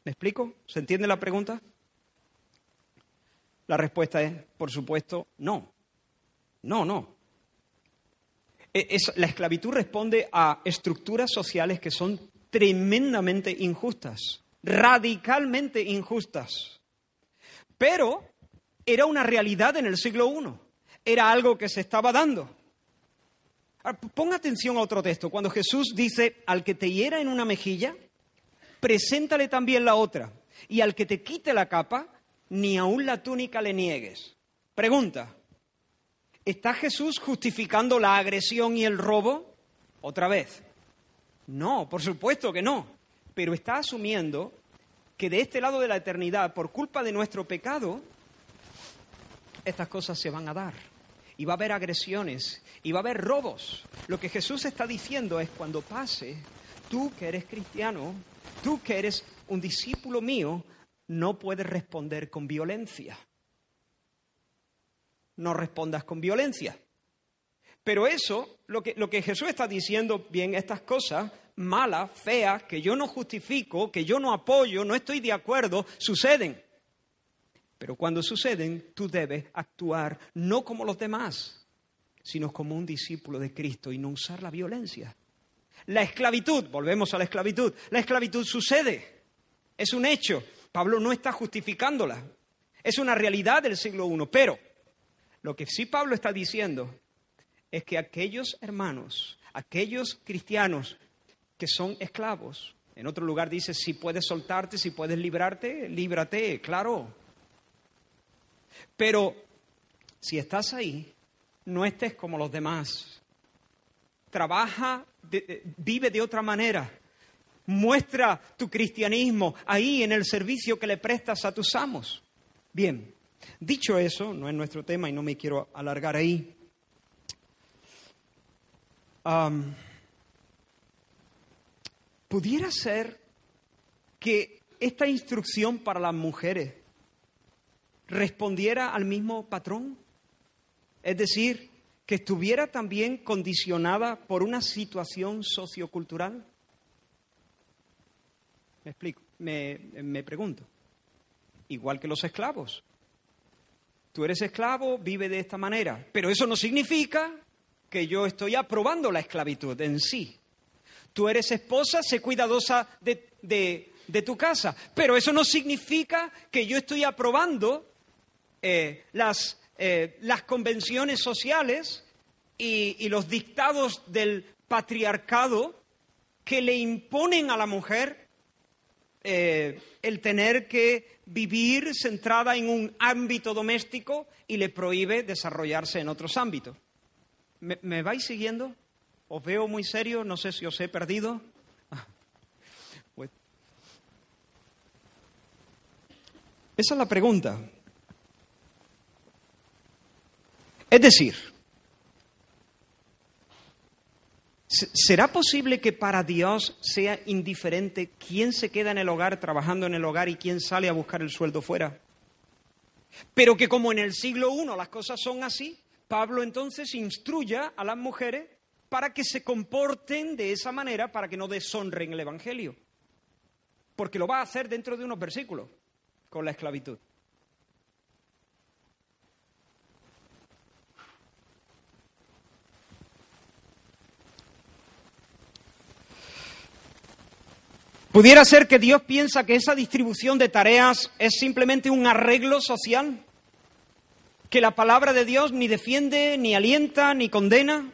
[0.03, 0.55] ¿Me explico?
[0.65, 1.61] ¿Se entiende la pregunta?
[3.67, 5.71] La respuesta es, por supuesto, no.
[6.63, 7.15] No, no.
[8.73, 16.81] E, la esclavitud responde a estructuras sociales que son tremendamente injustas, radicalmente injustas.
[17.77, 18.23] Pero
[18.85, 20.53] era una realidad en el siglo I,
[21.05, 22.49] era algo que se estaba dando.
[24.13, 27.95] ponga atención a otro texto, cuando Jesús dice, al que te hiera en una mejilla,
[28.81, 30.33] preséntale también la otra,
[30.67, 32.07] y al que te quite la capa,
[32.49, 34.35] ni aun la túnica le niegues.
[34.75, 35.33] Pregunta,
[36.43, 39.55] ¿está Jesús justificando la agresión y el robo?
[40.01, 40.63] Otra vez.
[41.47, 42.87] No, por supuesto que no,
[43.33, 44.51] pero está asumiendo
[45.15, 48.01] que de este lado de la eternidad, por culpa de nuestro pecado,
[49.63, 50.73] estas cosas se van a dar.
[51.37, 53.83] Y va a haber agresiones, y va a haber robos.
[54.07, 56.37] Lo que Jesús está diciendo es cuando pase,
[56.89, 58.13] tú que eres cristiano,
[58.63, 60.63] tú que eres un discípulo mío,
[61.07, 63.17] no puedes responder con violencia.
[65.37, 66.77] No respondas con violencia.
[67.83, 72.81] Pero eso, lo que, lo que Jesús está diciendo, bien, estas cosas malas, feas, que
[72.81, 76.61] yo no justifico, que yo no apoyo, no estoy de acuerdo, suceden.
[77.77, 81.65] Pero cuando suceden, tú debes actuar no como los demás,
[82.21, 85.15] sino como un discípulo de Cristo y no usar la violencia.
[85.91, 89.23] La esclavitud, volvemos a la esclavitud, la esclavitud sucede,
[89.77, 90.41] es un hecho.
[90.71, 92.23] Pablo no está justificándola,
[92.81, 94.57] es una realidad del siglo I, pero
[95.41, 96.97] lo que sí Pablo está diciendo
[97.69, 100.97] es que aquellos hermanos, aquellos cristianos
[101.57, 107.13] que son esclavos, en otro lugar dice, si puedes soltarte, si puedes librarte, líbrate, claro.
[108.95, 109.35] Pero
[110.21, 111.13] si estás ahí,
[111.65, 113.21] no estés como los demás.
[114.29, 116.89] Trabaja eh, vive de otra manera.
[117.65, 122.23] Muestra tu cristianismo ahí en el servicio que le prestas a tus amos.
[122.73, 123.13] Bien,
[123.59, 126.55] dicho eso, no es nuestro tema y no me quiero alargar ahí.
[132.27, 133.19] pudiera ser
[134.19, 136.73] que esta instrucción para las mujeres
[138.07, 139.97] respondiera al mismo patrón.
[141.01, 141.70] Es decir,
[142.11, 146.45] que estuviera también condicionada por una situación sociocultural?
[148.83, 150.61] Me explico, me, me pregunto.
[151.69, 152.83] Igual que los esclavos.
[154.11, 157.31] Tú eres esclavo, vive de esta manera, pero eso no significa
[157.89, 160.37] que yo estoy aprobando la esclavitud en sí.
[161.13, 166.75] Tú eres esposa, sé cuidadosa de, de, tu casa, pero eso no significa que yo
[166.75, 167.89] estoy aprobando
[168.61, 172.05] eh, las eh, las convenciones sociales
[172.55, 175.73] y, los dictados del patriarcado
[176.43, 178.27] que le imponen a la mujer
[179.23, 186.09] eh, el tener que vivir centrada en un ámbito doméstico y le prohíbe desarrollarse en
[186.09, 186.77] otros ámbitos.
[187.59, 188.75] ¿Me, vais siguiendo?
[189.29, 190.23] ¿Os veo muy serio?
[190.23, 191.41] No sé si os he perdido.
[193.15, 193.31] Pues
[196.77, 197.59] esa es la pregunta.
[200.91, 201.35] Es decir,
[204.67, 209.93] ¿será posible que para Dios sea indiferente quién se queda en el hogar trabajando en
[209.93, 211.97] el hogar y quién sale a buscar el sueldo fuera?
[213.33, 215.79] Pero que como en el siglo I las cosas son así,
[216.09, 218.49] Pablo entonces instruya a las mujeres
[218.89, 222.75] para que se comporten de esa manera, para que no deshonren el Evangelio.
[223.95, 225.69] Porque lo va a hacer dentro de unos versículos
[226.29, 226.99] con la esclavitud.
[238.11, 243.23] ¿Pudiera ser que Dios piensa que esa distribución de tareas es simplemente un arreglo social?
[244.49, 247.89] ¿Que la palabra de Dios ni defiende, ni alienta, ni condena?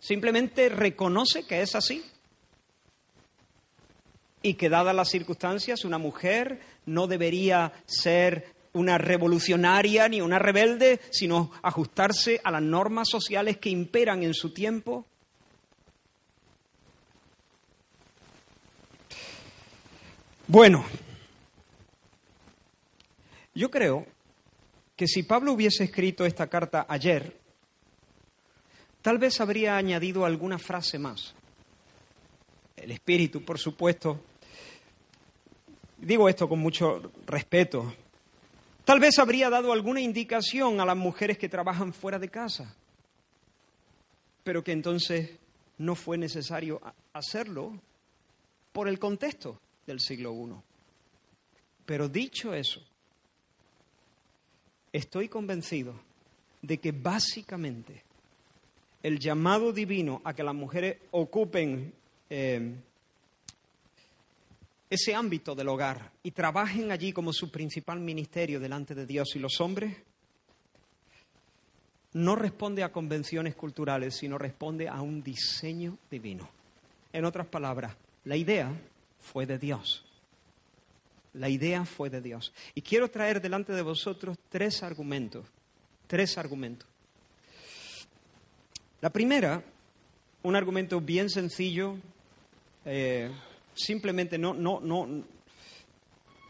[0.00, 2.04] Simplemente reconoce que es así.
[4.42, 11.00] Y que dadas las circunstancias, una mujer no debería ser una revolucionaria ni una rebelde,
[11.10, 15.06] sino ajustarse a las normas sociales que imperan en su tiempo
[20.48, 20.84] Bueno,
[23.54, 24.06] yo creo
[24.96, 27.36] que si Pablo hubiese escrito esta carta ayer,
[29.02, 31.34] tal vez habría añadido alguna frase más.
[32.76, 34.20] El espíritu, por supuesto.
[35.98, 37.94] Digo esto con mucho respeto.
[38.84, 42.74] Tal vez habría dado alguna indicación a las mujeres que trabajan fuera de casa,
[44.42, 45.30] pero que entonces
[45.78, 46.80] no fue necesario
[47.12, 47.80] hacerlo
[48.72, 50.54] por el contexto del siglo I.
[51.84, 52.80] Pero dicho eso,
[54.92, 55.94] estoy convencido
[56.60, 58.02] de que básicamente
[59.02, 61.92] el llamado divino a que las mujeres ocupen
[62.30, 62.74] eh,
[64.88, 69.38] ese ámbito del hogar y trabajen allí como su principal ministerio delante de Dios y
[69.38, 69.96] los hombres,
[72.12, 76.48] no responde a convenciones culturales, sino responde a un diseño divino.
[77.10, 78.70] En otras palabras, la idea
[79.22, 80.04] fue de Dios.
[81.34, 82.52] La idea fue de Dios.
[82.74, 85.46] Y quiero traer delante de vosotros tres argumentos.
[86.06, 86.86] Tres argumentos.
[89.00, 89.64] La primera,
[90.42, 91.96] un argumento bien sencillo,
[92.84, 93.30] eh,
[93.74, 95.24] simplemente no, no, no,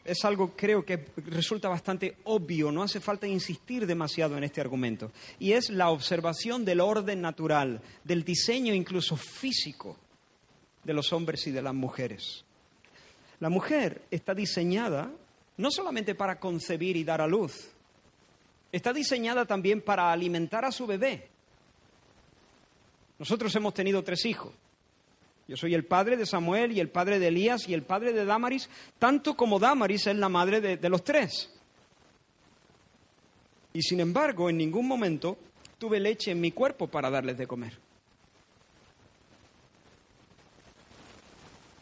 [0.05, 5.13] es algo creo que resulta bastante obvio, no hace falta insistir demasiado en este argumento,
[5.39, 9.97] y es la observación del orden natural, del diseño incluso físico
[10.85, 12.45] de los hombres y de las mujeres.
[13.43, 15.11] La mujer está diseñada
[15.57, 17.73] no solamente para concebir y dar a luz,
[18.71, 21.27] está diseñada también para alimentar a su bebé.
[23.19, 24.53] Nosotros hemos tenido tres hijos.
[25.49, 28.25] Yo soy el padre de Samuel y el padre de Elías y el padre de
[28.25, 28.71] Damaris,
[29.01, 31.53] tanto como Damaris es la madre de, de los tres.
[33.73, 35.37] Y sin embargo, en ningún momento
[35.79, 37.77] tuve leche en mi cuerpo para darles de comer.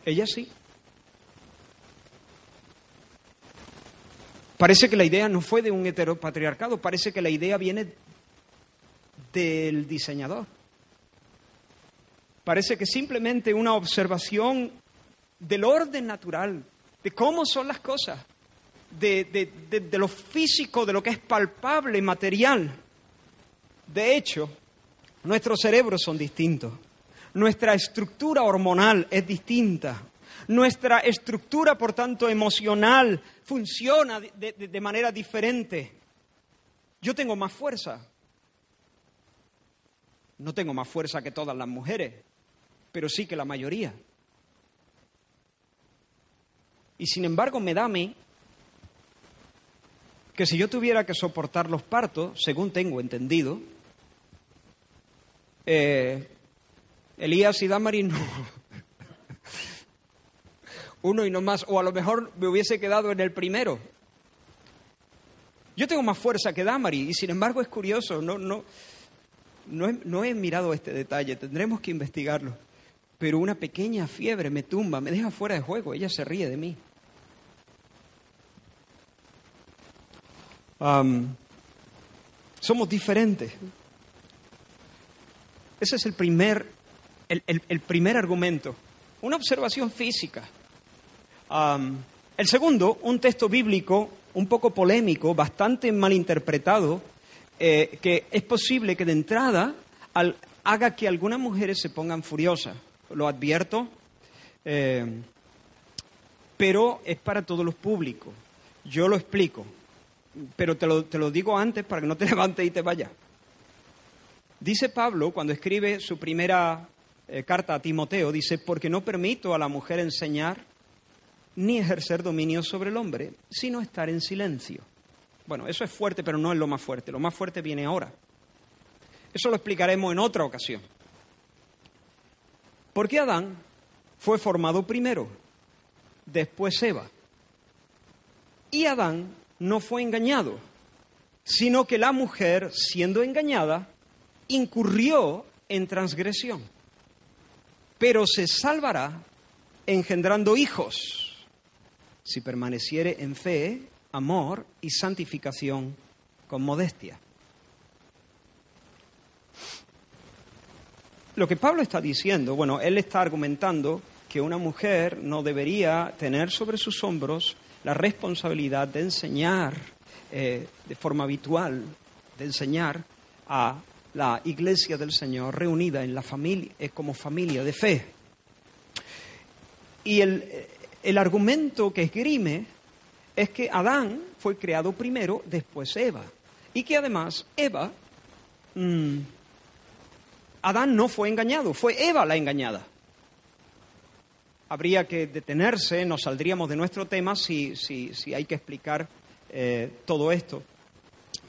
[0.06, 0.50] Ella sí.
[4.60, 7.94] Parece que la idea no fue de un heteropatriarcado, parece que la idea viene
[9.32, 10.44] del diseñador.
[12.44, 14.70] Parece que simplemente una observación
[15.38, 16.62] del orden natural,
[17.02, 18.22] de cómo son las cosas,
[18.90, 19.24] de,
[19.70, 22.70] de, lo físico, de lo que es palpable material.
[23.86, 24.50] De hecho,
[25.24, 26.74] nuestros cerebros son distintos,
[27.32, 30.02] nuestra estructura hormonal es distinta,
[30.50, 35.92] nuestra estructura, por tanto, emocional funciona de, manera diferente.
[37.00, 38.04] Yo tengo más fuerza.
[40.38, 42.14] No tengo más fuerza que todas las mujeres,
[42.90, 43.94] pero sí que la mayoría.
[46.98, 48.16] Y sin embargo me da a mí
[50.34, 53.60] que si yo tuviera que soportar los partos, según tengo entendido,
[55.64, 56.28] eh,
[57.18, 58.59] Elías y Damaris no,
[61.02, 63.78] uno y no más, o a lo mejor me hubiese quedado en el primero.
[65.76, 68.64] Yo tengo más fuerza que Damari y sin embargo es curioso, no, no,
[69.66, 72.56] no, he, mirado este detalle, tendremos que investigarlo.
[73.18, 76.56] Pero una pequeña fiebre me tumba, me deja fuera de juego, ella se ríe de
[76.56, 76.76] mí.
[82.60, 83.52] somos diferentes.
[85.78, 86.66] Ese es el primer,
[87.28, 88.74] el primer argumento.
[89.20, 90.48] Una observación física
[91.50, 97.02] el segundo, un texto bíblico un poco polémico, bastante malinterpretado,
[97.58, 99.74] eh, que es posible que de entrada
[100.64, 102.76] haga que algunas mujeres se pongan furiosas.
[103.10, 103.88] Lo advierto,
[104.64, 105.04] eh,
[106.56, 108.32] pero es para todos los públicos.
[108.84, 109.66] Yo lo explico,
[110.56, 113.10] pero te lo, te lo digo antes para que no te levantes y te vayas.
[114.60, 116.86] Dice Pablo, cuando escribe su primera
[117.26, 120.69] eh, carta a Timoteo, dice, porque no permito a la mujer enseñar
[121.56, 124.82] ni ejercer dominio sobre el hombre, sino estar en silencio.
[125.46, 127.10] Bueno, eso es fuerte, pero no es lo más fuerte.
[127.10, 128.12] Lo más fuerte viene ahora.
[129.32, 130.80] Eso lo explicaremos en otra ocasión.
[132.92, 133.56] Porque Adán
[134.18, 135.28] fue formado primero,
[136.26, 137.08] después Eva.
[138.70, 140.58] Y Adán no fue engañado,
[141.44, 143.88] sino que la mujer, siendo engañada,
[144.48, 146.62] incurrió en transgresión.
[147.98, 149.22] Pero se salvará
[149.86, 151.29] engendrando hijos
[152.30, 155.96] si permaneciere en fe, amor y santificación
[156.46, 157.18] con modestia.
[161.36, 166.50] Lo que Pablo está diciendo, bueno, él está argumentando que una mujer no debería tener
[166.50, 169.74] sobre sus hombros la responsabilidad de enseñar
[170.30, 171.82] eh, de forma habitual,
[172.38, 173.02] de enseñar
[173.48, 173.80] a
[174.14, 178.04] la iglesia del Señor reunida en la familia, como familia de fe.
[180.04, 180.44] Y el,
[181.02, 182.66] el argumento que esgrime
[183.36, 186.22] es que Adán fue creado primero, después Eva.
[186.74, 187.90] Y que además Eva,
[188.74, 189.18] mm,
[190.62, 192.86] Adán no fue engañado, fue Eva la engañada.
[194.68, 199.08] Habría que detenerse, nos saldríamos de nuestro tema si, si, hay que explicar
[199.48, 200.62] eh, todo esto.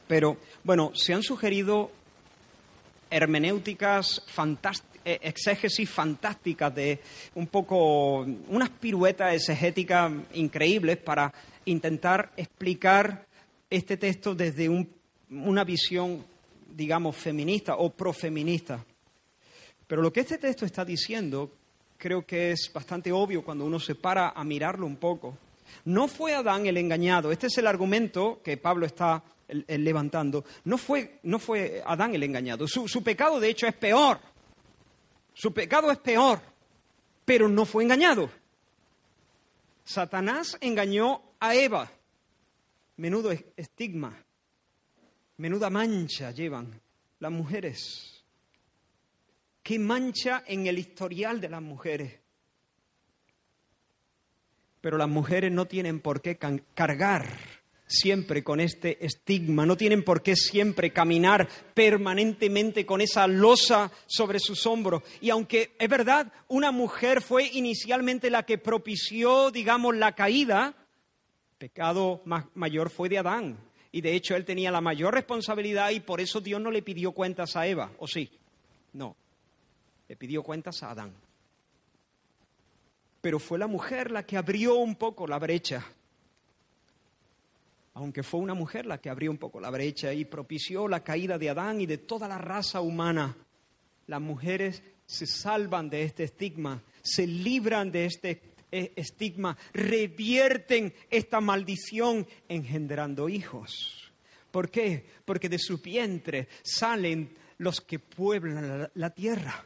[0.08, 1.91] Pero bueno, se han sugerido
[3.12, 6.99] hermenéuticas fantásticas exégesis fantásticas de
[7.36, 11.34] un poco unas piruetas exegéticas increíbles para
[11.66, 13.26] intentar explicar
[13.70, 14.70] este texto desde
[15.30, 16.24] una visión,
[16.76, 18.84] digamos, feminista o profeminista.
[19.88, 21.52] Pero lo que este texto está diciendo
[21.97, 25.38] creo que es bastante obvio cuando uno se para a mirarlo un poco.
[25.86, 27.32] No fue Adán el engañado.
[27.32, 29.24] Este es el argumento que Pablo está
[29.68, 30.43] levantando.
[30.66, 32.68] No fue, no fue Adán el engañado.
[32.68, 34.20] su pecado, de hecho, es peor.
[35.34, 36.41] Su pecado es peor,
[37.25, 38.29] pero no fue engañado.
[39.84, 41.91] Satanás engañó a Eva.
[42.97, 44.15] Menudo estigma,
[45.38, 46.79] menuda mancha llevan
[47.19, 48.23] las mujeres.
[49.63, 52.19] Qué mancha en el historial de las mujeres.
[54.82, 56.38] Pero las mujeres no tienen por qué
[56.73, 57.61] cargar
[57.92, 64.39] siempre con este estigma, no tienen por qué siempre caminar permanentemente con esa losa sobre
[64.39, 65.04] sus hombros.
[65.20, 70.74] Y aunque es verdad, una mujer fue inicialmente la que propició, digamos, la caída,
[71.58, 72.22] pecado
[72.56, 73.58] mayor fue de Adán.
[73.92, 77.12] Y de hecho él tenía la mayor responsabilidad y por eso Dios no le pidió
[77.12, 78.32] cuentas a Eva, ¿o sí?
[78.94, 79.16] No,
[80.08, 81.14] le pidió cuentas a Adán.
[83.20, 85.86] Pero fue la mujer la que abrió un poco la brecha
[87.94, 91.38] aunque fue una mujer la que abrió un poco la brecha y propició la caída
[91.38, 93.36] de Adán y de toda la raza humana,
[94.08, 101.42] las mujeres se salvan de este estigma, se libran de este e, estigma, revierten esta
[101.42, 104.12] maldición engendrando hijos.
[104.52, 105.06] ¿Por qué?
[105.26, 109.66] Porque de su vientre salen los que pueblan la, tierra.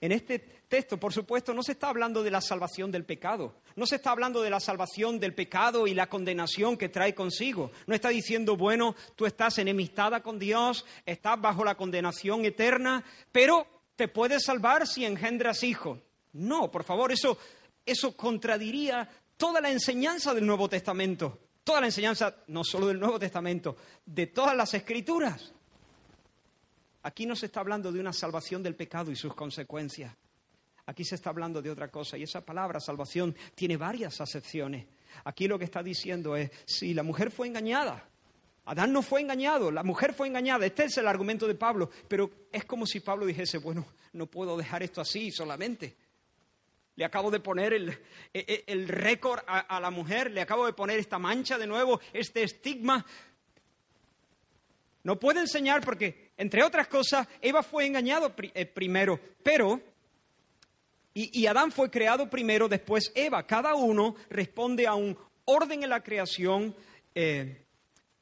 [0.00, 3.86] En este texto, por supuesto, no se está hablando de la salvación del pecado, no
[3.86, 7.70] se está hablando de la salvación del pecado y la condenación que trae consigo.
[7.86, 13.68] No está diciendo, bueno, tú estás enemistada con Dios, estás bajo la condenación eterna, pero
[13.94, 16.00] te puedes salvar si engendras hijos.
[16.32, 17.38] No, por favor, eso,
[17.86, 23.20] eso contradiría toda la enseñanza del Nuevo Testamento, toda la enseñanza, no solo del Nuevo
[23.20, 25.52] Testamento, de todas las escrituras.
[27.04, 30.16] Aquí no se está hablando de una salvación del pecado y sus consecuencias.
[30.86, 34.86] Aquí se está hablando de otra cosa y esa palabra salvación tiene varias acepciones.
[35.24, 38.08] Aquí lo que está diciendo es, si la mujer fue engañada,
[38.66, 42.30] Adán no fue engañado, la mujer fue engañada, este es el argumento de Pablo, pero
[42.50, 45.96] es como si Pablo dijese, bueno, no puedo dejar esto así solamente.
[46.96, 47.90] Le acabo de poner el,
[48.32, 52.42] e, e, récord a, la mujer, le acabo de poner esta mancha de nuevo, este
[52.42, 53.04] estigma.
[55.02, 59.93] No puedo enseñar porque, entre otras cosas, Eva fue engañado eh, primero, pero
[61.16, 63.46] y, Adán fue creado primero, después Eva.
[63.46, 66.74] Cada uno responde a un orden en la creación
[67.14, 67.64] eh,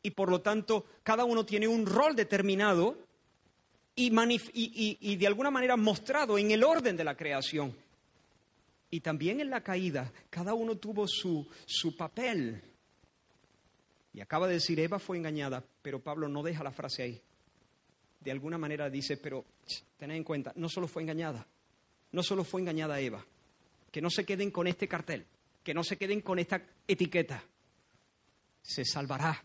[0.02, 2.98] y por lo tanto cada uno tiene un rol determinado
[3.94, 7.74] y, de alguna manera mostrado en el orden de la creación.
[8.90, 12.62] Y también en la caída, cada uno tuvo su, su papel.
[14.12, 17.22] Y acaba de decir, Eva fue engañada, pero Pablo no deja la frase ahí.
[18.20, 19.46] De alguna manera dice, pero
[19.96, 21.46] tened en cuenta, no solo fue engañada,
[22.12, 23.24] no solo fue engañada Eva,
[23.90, 25.26] que no se queden con este cartel,
[25.62, 27.42] que no se queden con esta etiqueta.
[28.62, 29.42] Se salvará,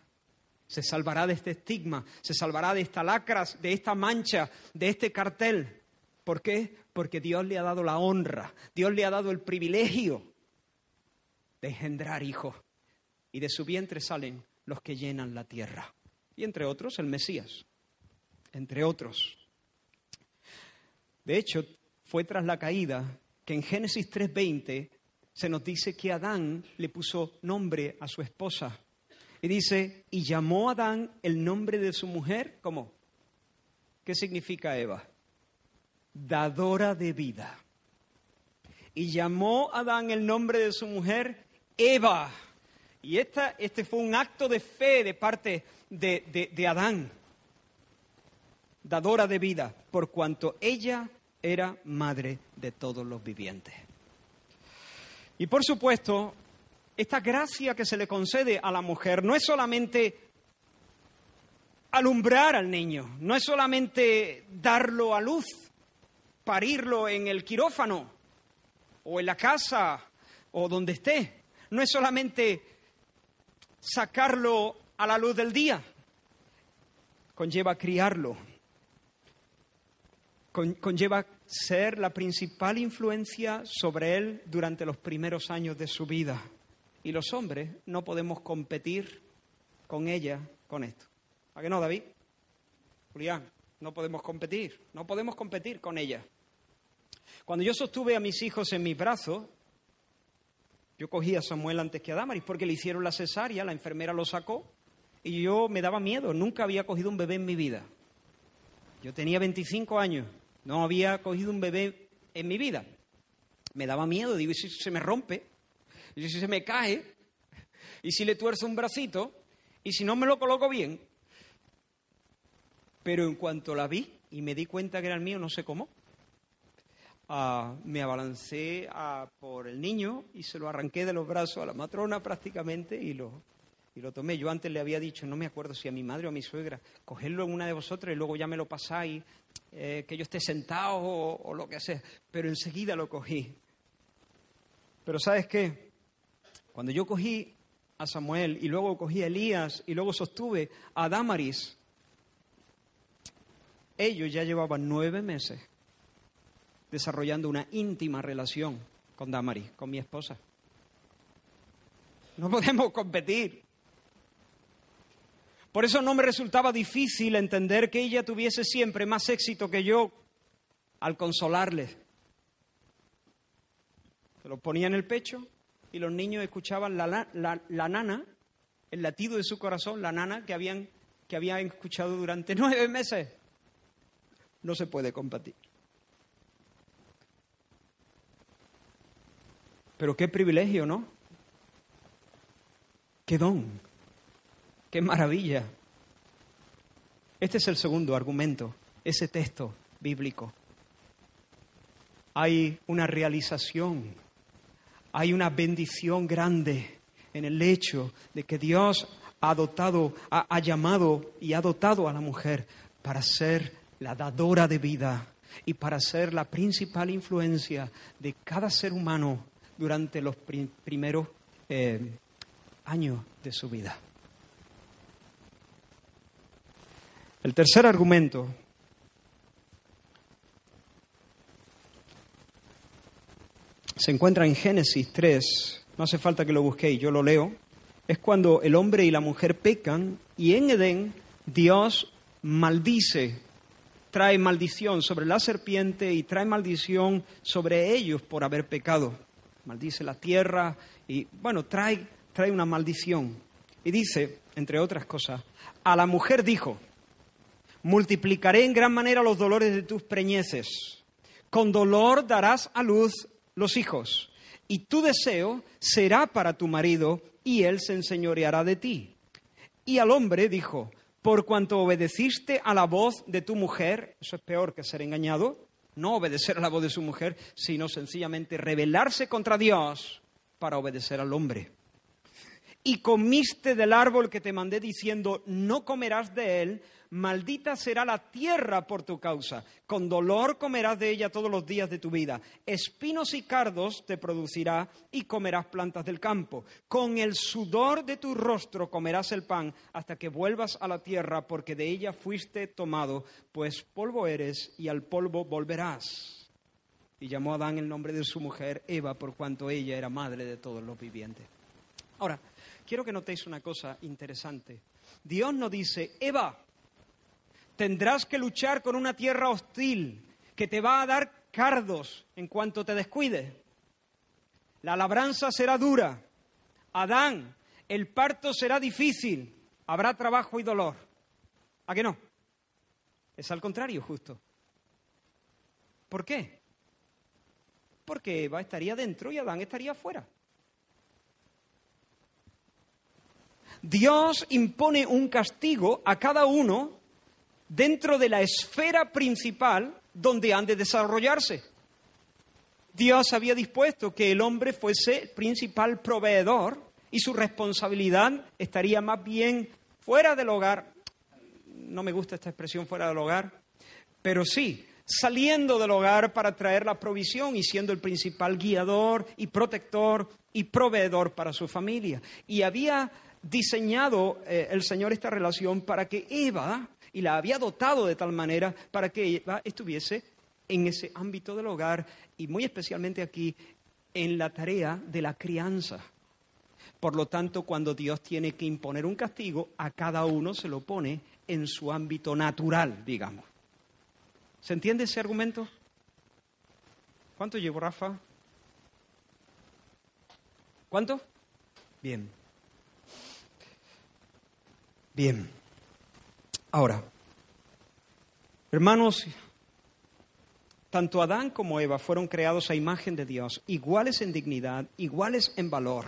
[0.67, 5.11] se salvará de este estigma, se salvará de esta lacra, de esta mancha, de este
[5.11, 5.81] cartel.
[6.23, 6.75] ¿Por qué?
[6.93, 10.23] Porque Dios le ha dado la honra, Dios le ha dado el privilegio
[11.61, 12.55] de engendrar hijos.
[13.31, 15.93] Y de su vientre salen los que llenan la tierra.
[16.35, 17.65] Y entre otros, el Mesías.
[18.51, 19.37] Entre otros.
[21.23, 21.65] De hecho,
[22.07, 24.89] fue tras la caída que en Génesis 3:20
[25.33, 28.79] se nos dice que Adán le puso nombre a su esposa.
[29.39, 32.91] Y dice, y llamó Adán el nombre de su mujer, ¿cómo?
[34.03, 35.03] ¿Qué significa Eva?
[36.11, 37.59] Dadora de vida.
[38.95, 41.45] Y llamó Adán el nombre de su mujer,
[41.77, 42.31] Eva.
[43.03, 47.11] Y esta, este fue un acto de fe de parte de, de Adán,
[48.81, 51.07] dadora de vida, por cuanto ella
[51.51, 53.73] era madre de todos los vivientes.
[55.37, 56.33] Y por supuesto,
[56.95, 60.19] esta gracia que se le concede a la mujer no es solamente
[61.91, 65.45] alumbrar al niño, no es solamente darlo a luz,
[66.43, 68.09] parirlo en el quirófano
[69.03, 70.03] o en la casa
[70.51, 71.43] o donde esté.
[71.69, 72.61] No es solamente
[73.79, 75.81] sacarlo a la luz del día,
[77.35, 78.35] conlleva criarlo,
[80.51, 86.43] conlleva ser la principal influencia sobre él durante los primeros años de su vida.
[87.03, 89.23] Y los hombres no podemos competir
[89.87, 91.05] con ella con esto.
[91.55, 92.03] ¿A qué no, David?
[93.13, 96.23] Julián, no podemos competir, no podemos competir con ella.
[97.45, 99.45] Cuando yo sostuve a mis hijos en mis brazos,
[100.99, 104.13] yo cogí a Samuel antes que a Damaris porque le hicieron la cesárea, la enfermera
[104.13, 104.69] lo sacó
[105.23, 107.85] y yo me daba miedo, nunca había cogido un bebé en mi vida.
[109.03, 110.27] Yo tenía 25 años,
[110.67, 112.83] no había cogido un bebé en mi vida.
[113.73, 115.47] Me daba miedo, digo, ¿y si se me rompe?
[116.13, 117.15] ¿Y si se me cae?
[118.03, 119.31] ¿Y si le tuerzo un bracito?
[119.81, 120.99] ¿Y si no me lo coloco bien?
[123.01, 125.63] Pero en cuanto la vi y me di cuenta que era el mío, no sé
[125.63, 125.87] cómo,
[127.29, 131.65] ah, me abalancé ah, por el niño y se lo arranqué de los brazos a
[131.65, 133.41] la matrona prácticamente y lo,
[133.97, 134.37] y lo tomé.
[134.37, 136.43] Yo antes le había dicho, no me acuerdo si a mi madre o a mi
[136.43, 139.23] suegra, cogerlo en una de vosotras y luego ya me lo pasáis,
[139.71, 141.99] eh, que yo esté sentado o, o, lo que sea.
[142.29, 143.55] Pero enseguida lo cogí.
[145.03, 145.89] Pero ¿sabes qué?
[146.71, 147.55] Cuando yo cogí
[147.97, 151.75] a Samuel y luego cogí a Elías y luego sostuve a Damaris,
[153.97, 155.59] ellos ya llevaban nueve meses
[156.91, 158.79] desarrollando una íntima relación
[159.15, 160.37] con Damaris, con mi esposa.
[162.37, 163.66] No podemos competir.
[165.77, 170.11] Por eso no me resultaba difícil entender que ella tuviese siempre más éxito que yo
[170.99, 171.95] al consolarle.
[174.41, 175.47] Se lo ponía en el pecho
[175.91, 178.25] y los niños escuchaban la, la, nana,
[178.89, 180.89] el latido de su corazón, la nana que habían,
[181.27, 183.27] que habían escuchado durante nueve meses
[184.63, 185.53] no se puede combatir.
[189.95, 191.05] Pero qué privilegio, ¿no?
[193.27, 193.79] Qué don,
[194.89, 195.63] qué maravilla.
[197.39, 198.73] Este es el segundo argumento,
[199.03, 200.53] ese texto bíblico.
[202.33, 204.13] Hay una realización,
[205.11, 206.99] hay una bendición grande
[207.33, 209.07] en el hecho de que Dios
[209.39, 212.65] ha dotado, ha, llamado y ha dotado a la mujer
[213.01, 215.27] para ser la dadora de vida
[215.65, 219.43] y para ser la principal influencia de cada ser humano
[219.77, 221.27] durante los primeros
[221.69, 221.99] eh,
[222.85, 223.97] años de su vida.
[227.47, 228.45] El tercer argumento
[233.95, 237.53] se encuentra en Génesis 3, no hace falta que lo busquéis, yo lo leo,
[238.05, 241.13] es cuando el hombre y la mujer pecan y en Edén
[241.45, 243.39] Dios maldice
[244.11, 249.17] trae maldición sobre la serpiente y trae maldición sobre ellos por haber pecado.
[249.63, 250.75] Maldice la tierra
[251.07, 253.37] y, bueno, trae, trae una maldición.
[253.85, 255.41] Y dice, entre otras cosas,
[255.85, 256.77] a la mujer dijo,
[257.83, 261.03] multiplicaré en gran manera los dolores de tus preñeces.
[261.49, 264.29] Con dolor darás a luz los hijos,
[264.67, 269.15] y tu deseo será para tu marido, y él se enseñoreará de ti.
[269.85, 274.41] Y al hombre dijo, por cuanto obedeciste a la voz de tu mujer, eso es
[274.41, 275.57] peor que ser engañado,
[275.95, 280.21] no obedecer a la voz de su mujer, sino sencillamente rebelarse contra Dios
[280.59, 281.71] para obedecer al hombre.
[282.83, 288.17] Y comiste del árbol que te mandé diciendo, no comerás de él, maldita será la
[288.17, 292.41] tierra por tu causa, con dolor comerás de ella todos los días de tu vida,
[292.65, 298.35] espinos y cardos te producirá y comerás plantas del campo, con el sudor de tu
[298.35, 303.25] rostro comerás el pan hasta que vuelvas a la tierra, porque de ella fuiste tomado,
[303.51, 306.49] pues polvo eres y al polvo volverás.
[307.19, 310.45] Y llamó a Adán el nombre de su mujer Eva, por cuanto ella era madre
[310.45, 311.47] de todos los vivientes.
[312.19, 312.39] Ahora,
[312.85, 314.79] quiero que notéis una cosa interesante.
[315.23, 316.57] Dios no dice, Eva,
[317.77, 320.25] tendrás que luchar con una tierra hostil
[320.55, 323.53] que te va a dar cardos en cuanto te descuides.
[324.81, 326.21] La labranza será dura.
[326.93, 327.55] Adán,
[327.87, 329.55] el parto será difícil.
[329.85, 330.95] Habrá trabajo y dolor.
[331.85, 332.17] ¿A qué no?
[333.37, 334.39] Es al contrario, justo.
[336.09, 336.59] ¿Por qué?
[338.03, 340.27] Porque Eva estaría dentro y Adán estaría fuera.
[343.81, 346.96] Dios impone un castigo a cada uno
[347.67, 351.63] dentro de la esfera principal donde han de desarrollarse.
[352.93, 359.23] Dios había dispuesto que el hombre fuese el principal proveedor y su responsabilidad estaría más
[359.23, 360.93] bien fuera del hogar.
[361.75, 363.51] No me gusta esta expresión fuera del hogar,
[364.21, 369.47] pero sí, saliendo del hogar para traer la provisión y siendo el principal guiador y
[369.47, 372.21] protector y proveedor para su familia.
[372.47, 373.11] Y había
[373.41, 378.31] diseñado eh, el Señor esta relación para que Eva, y la había dotado de tal
[378.31, 380.23] manera para que Eva estuviese
[380.67, 382.05] en ese ámbito del hogar
[382.37, 383.55] y muy especialmente aquí
[384.13, 385.99] en la tarea de la crianza.
[386.99, 390.81] Por lo tanto, cuando Dios tiene que imponer un castigo, a cada uno se lo
[390.81, 393.45] pone en su ámbito natural, digamos.
[394.61, 395.67] ¿Se entiende ese argumento?
[397.37, 398.17] ¿Cuánto llevo, Rafa?
[400.89, 401.21] ¿Cuánto?
[402.01, 402.29] Bien.
[405.13, 405.49] Bien.
[406.71, 407.03] Ahora,
[408.71, 409.25] hermanos,
[410.89, 415.69] tanto Adán como Eva fueron creados a imagen de Dios, iguales en dignidad, iguales en
[415.69, 416.05] valor,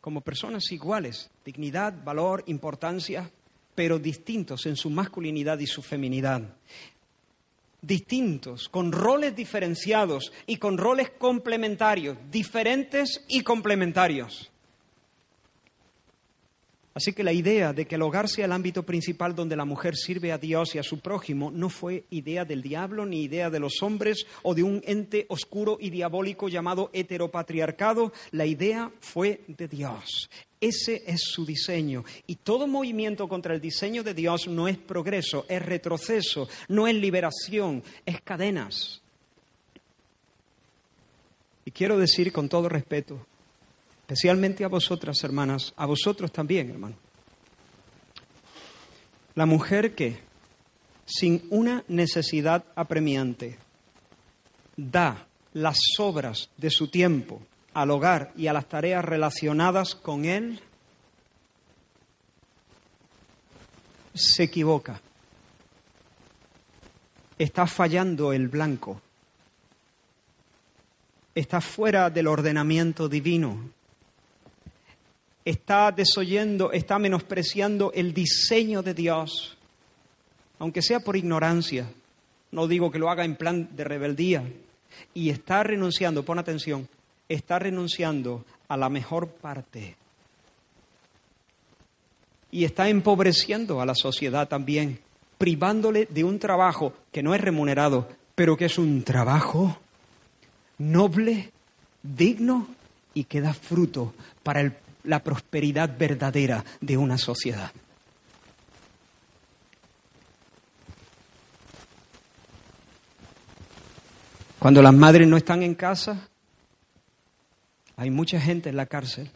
[0.00, 3.30] como personas iguales, dignidad, valor, importancia,
[3.74, 6.42] pero distintos en su masculinidad y su feminidad.
[7.80, 14.50] Distintos, con roles diferenciados y con roles complementarios, diferentes y complementarios.
[16.98, 19.94] Así que la idea de que el hogar sea el ámbito principal donde la mujer
[19.94, 23.60] sirve a Dios y a su prójimo no fue idea del diablo ni idea de
[23.60, 28.12] los hombres o de un ente oscuro y diabólico llamado heteropatriarcado.
[28.32, 30.28] La idea fue de Dios.
[30.60, 32.04] Ese es su diseño.
[32.26, 36.96] Y todo movimiento contra el diseño de Dios no es progreso, es retroceso, no es
[36.96, 39.02] liberación, es cadenas.
[41.64, 43.24] Y quiero decir con todo respeto,
[44.08, 46.96] especialmente a vosotras, hermanas, a vosotros también, hermano.
[49.34, 50.18] La mujer que,
[51.04, 53.58] sin una necesidad apremiante,
[54.78, 57.42] da las obras de su tiempo
[57.74, 60.58] al hogar y a las tareas relacionadas con él,
[64.14, 65.02] se equivoca.
[67.38, 69.02] Está fallando el blanco.
[71.34, 73.76] Está fuera del ordenamiento divino
[75.48, 79.56] está desoyendo, está menospreciando el diseño de Dios,
[80.58, 81.90] aunque sea por ignorancia.
[82.50, 84.44] No digo que lo haga en plan de rebeldía.
[85.14, 86.86] Y está renunciando, pon atención,
[87.30, 89.96] está renunciando a la mejor parte.
[92.50, 94.98] Y está empobreciendo a la sociedad también,
[95.38, 99.78] privándole de un trabajo que no es remunerado, pero que es un trabajo
[100.76, 101.52] noble,
[102.02, 102.68] digno
[103.14, 104.72] y que da fruto para el
[105.08, 107.72] la prosperidad verdadera de una sociedad.
[114.58, 116.28] Cuando las madres no están en casa,
[117.96, 119.30] hay mucha gente en la cárcel.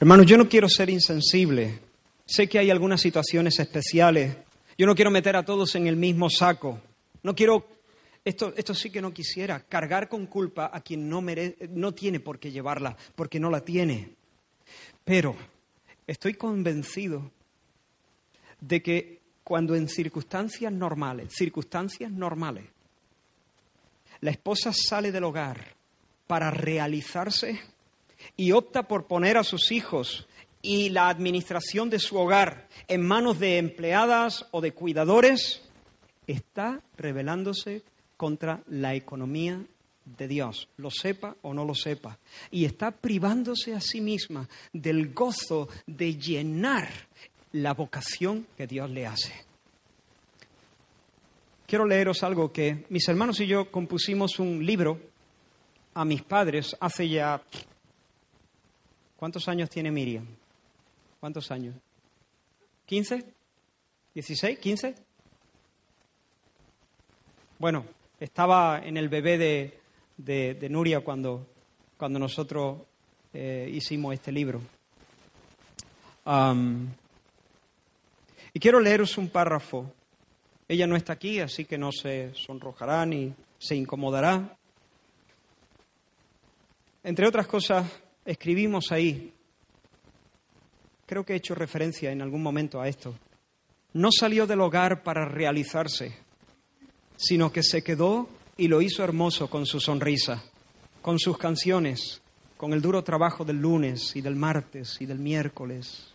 [0.00, 1.78] Hermanos, yo no quiero ser insensible.
[2.26, 4.36] Sé que hay algunas situaciones especiales.
[4.76, 6.78] Yo no quiero meter a todos en el mismo saco.
[7.28, 7.68] No quiero,
[8.24, 11.22] esto, esto sí que no quisiera, cargar con culpa a quien no,
[11.68, 14.14] no tiene por qué llevarla, porque no la tiene.
[15.04, 15.36] Pero
[16.06, 17.30] estoy convencido
[18.62, 22.64] de que cuando en circunstancias normales, circunstancias normales,
[24.22, 25.74] la esposa sale del hogar
[26.26, 27.60] para realizarse
[28.38, 30.26] y opta por poner a sus hijos
[30.62, 35.67] y la administración de su hogar en manos de empleadas o de cuidadores,
[36.28, 37.82] está rebelándose
[38.16, 39.64] contra la economía
[40.04, 42.18] de Dios, lo sepa o no lo sepa,
[42.50, 46.88] y está privándose a sí misma del gozo de llenar
[47.52, 49.32] la vocación que Dios le hace.
[51.66, 55.00] Quiero leeros algo que mis hermanos y yo compusimos un libro
[55.94, 57.42] a mis padres hace ya...
[59.16, 60.26] ¿Cuántos años tiene Miriam?
[61.20, 61.74] ¿Cuántos años?
[62.88, 63.24] ¿15?
[64.14, 64.60] ¿16?
[64.60, 64.94] ¿15?
[67.58, 67.84] Bueno,
[68.20, 69.80] estaba en el bebé
[70.16, 71.44] de, Nuria cuando,
[71.96, 72.82] cuando nosotros
[73.32, 74.60] eh, hicimos este libro.
[78.54, 79.92] y quiero leeros un párrafo.
[80.68, 84.56] Ella no está aquí, así que no se sonrojará ni se incomodará.
[87.02, 87.90] Entre otras cosas,
[88.24, 89.32] escribimos ahí,
[91.06, 93.14] creo que he hecho referencia en algún momento a esto,
[93.94, 96.27] no salió del hogar para realizarse,
[97.18, 100.42] sino que se quedó y lo hizo hermoso con su sonrisa,
[101.02, 102.22] con sus canciones,
[102.56, 106.12] con el duro trabajo del lunes y del martes y del miércoles.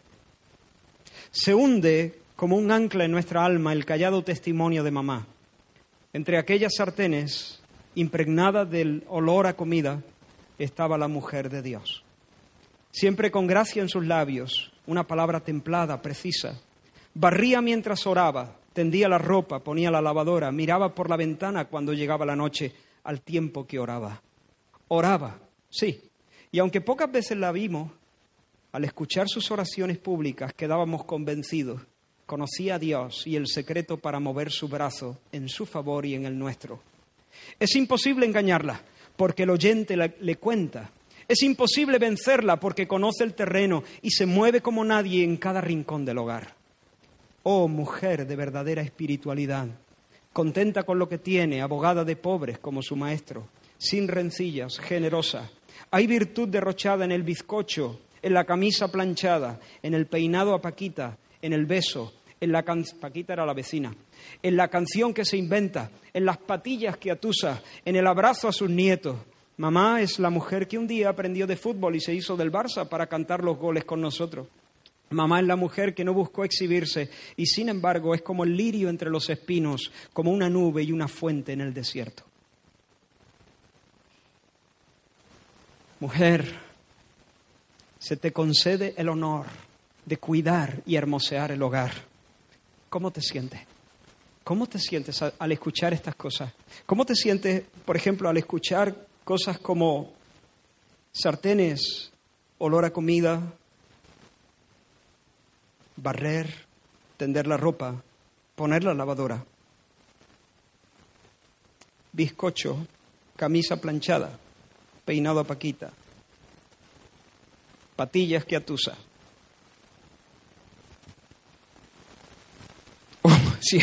[1.29, 5.27] Se hunde como un ancla en nuestra alma el callado testimonio de mamá.
[6.13, 7.61] Entre aquellas sartenes,
[7.95, 10.01] impregnada del olor a comida,
[10.57, 12.03] estaba la mujer de Dios.
[12.91, 16.61] siempre con gracia en sus labios, una palabra templada, precisa.
[17.15, 22.25] Barría mientras oraba, tendía la ropa, ponía la lavadora, miraba por la ventana cuando llegaba
[22.25, 24.21] la noche, al tiempo que oraba.
[24.87, 26.01] Oraba, sí.
[26.51, 27.91] Y aunque pocas veces la vimos,
[28.71, 31.81] al escuchar sus oraciones públicas quedábamos convencidos.
[32.25, 36.25] Conocía a Dios y el secreto para mover su brazo en su favor y en
[36.25, 36.81] el nuestro.
[37.59, 38.81] Es imposible engañarla
[39.15, 40.89] porque el oyente le cuenta.
[41.27, 46.05] Es imposible vencerla porque conoce el terreno y se mueve como nadie en cada rincón
[46.05, 46.62] del hogar.
[47.43, 49.67] Oh mujer de verdadera espiritualidad,
[50.31, 55.51] contenta con lo que tiene, abogada de pobres como su maestro, sin rencillas, generosa.
[55.91, 61.17] Hay virtud derrochada en el bizcocho, en la camisa planchada, en el peinado a Paquita,
[61.41, 63.93] en el beso, en la Paquita era la vecina,
[64.41, 68.53] en la canción que se inventa, en las patillas que atusa, en el abrazo a
[68.53, 69.17] sus nietos.
[69.57, 72.87] Mamá es la mujer que un día aprendió de fútbol y se hizo del Barça
[72.87, 74.47] para cantar los goles con nosotros.
[75.13, 78.89] Mamá es la mujer que no buscó exhibirse y sin embargo es como el lirio
[78.89, 82.23] entre los espinos, como una nube y una fuente en el desierto.
[85.99, 86.53] Mujer,
[87.97, 89.45] se te concede el honor
[90.05, 91.93] de cuidar y hermosear el hogar.
[92.89, 93.61] ¿Cómo te sientes?
[94.43, 96.51] ¿Cómo te sientes al escuchar estas cosas?
[96.85, 98.93] ¿Cómo te sientes, por ejemplo, al escuchar
[99.23, 100.11] cosas como
[101.13, 102.11] sartenes,
[102.57, 103.41] olor a comida,
[106.03, 106.53] barrer,
[107.17, 108.03] tender la ropa,
[108.55, 109.43] poner la lavadora.
[112.11, 112.85] Bizcocho,
[113.37, 114.37] camisa planchada,
[115.05, 115.91] peinado a paquita,
[117.95, 118.95] patillas que atusa.
[123.25, 123.79] Oh, sí.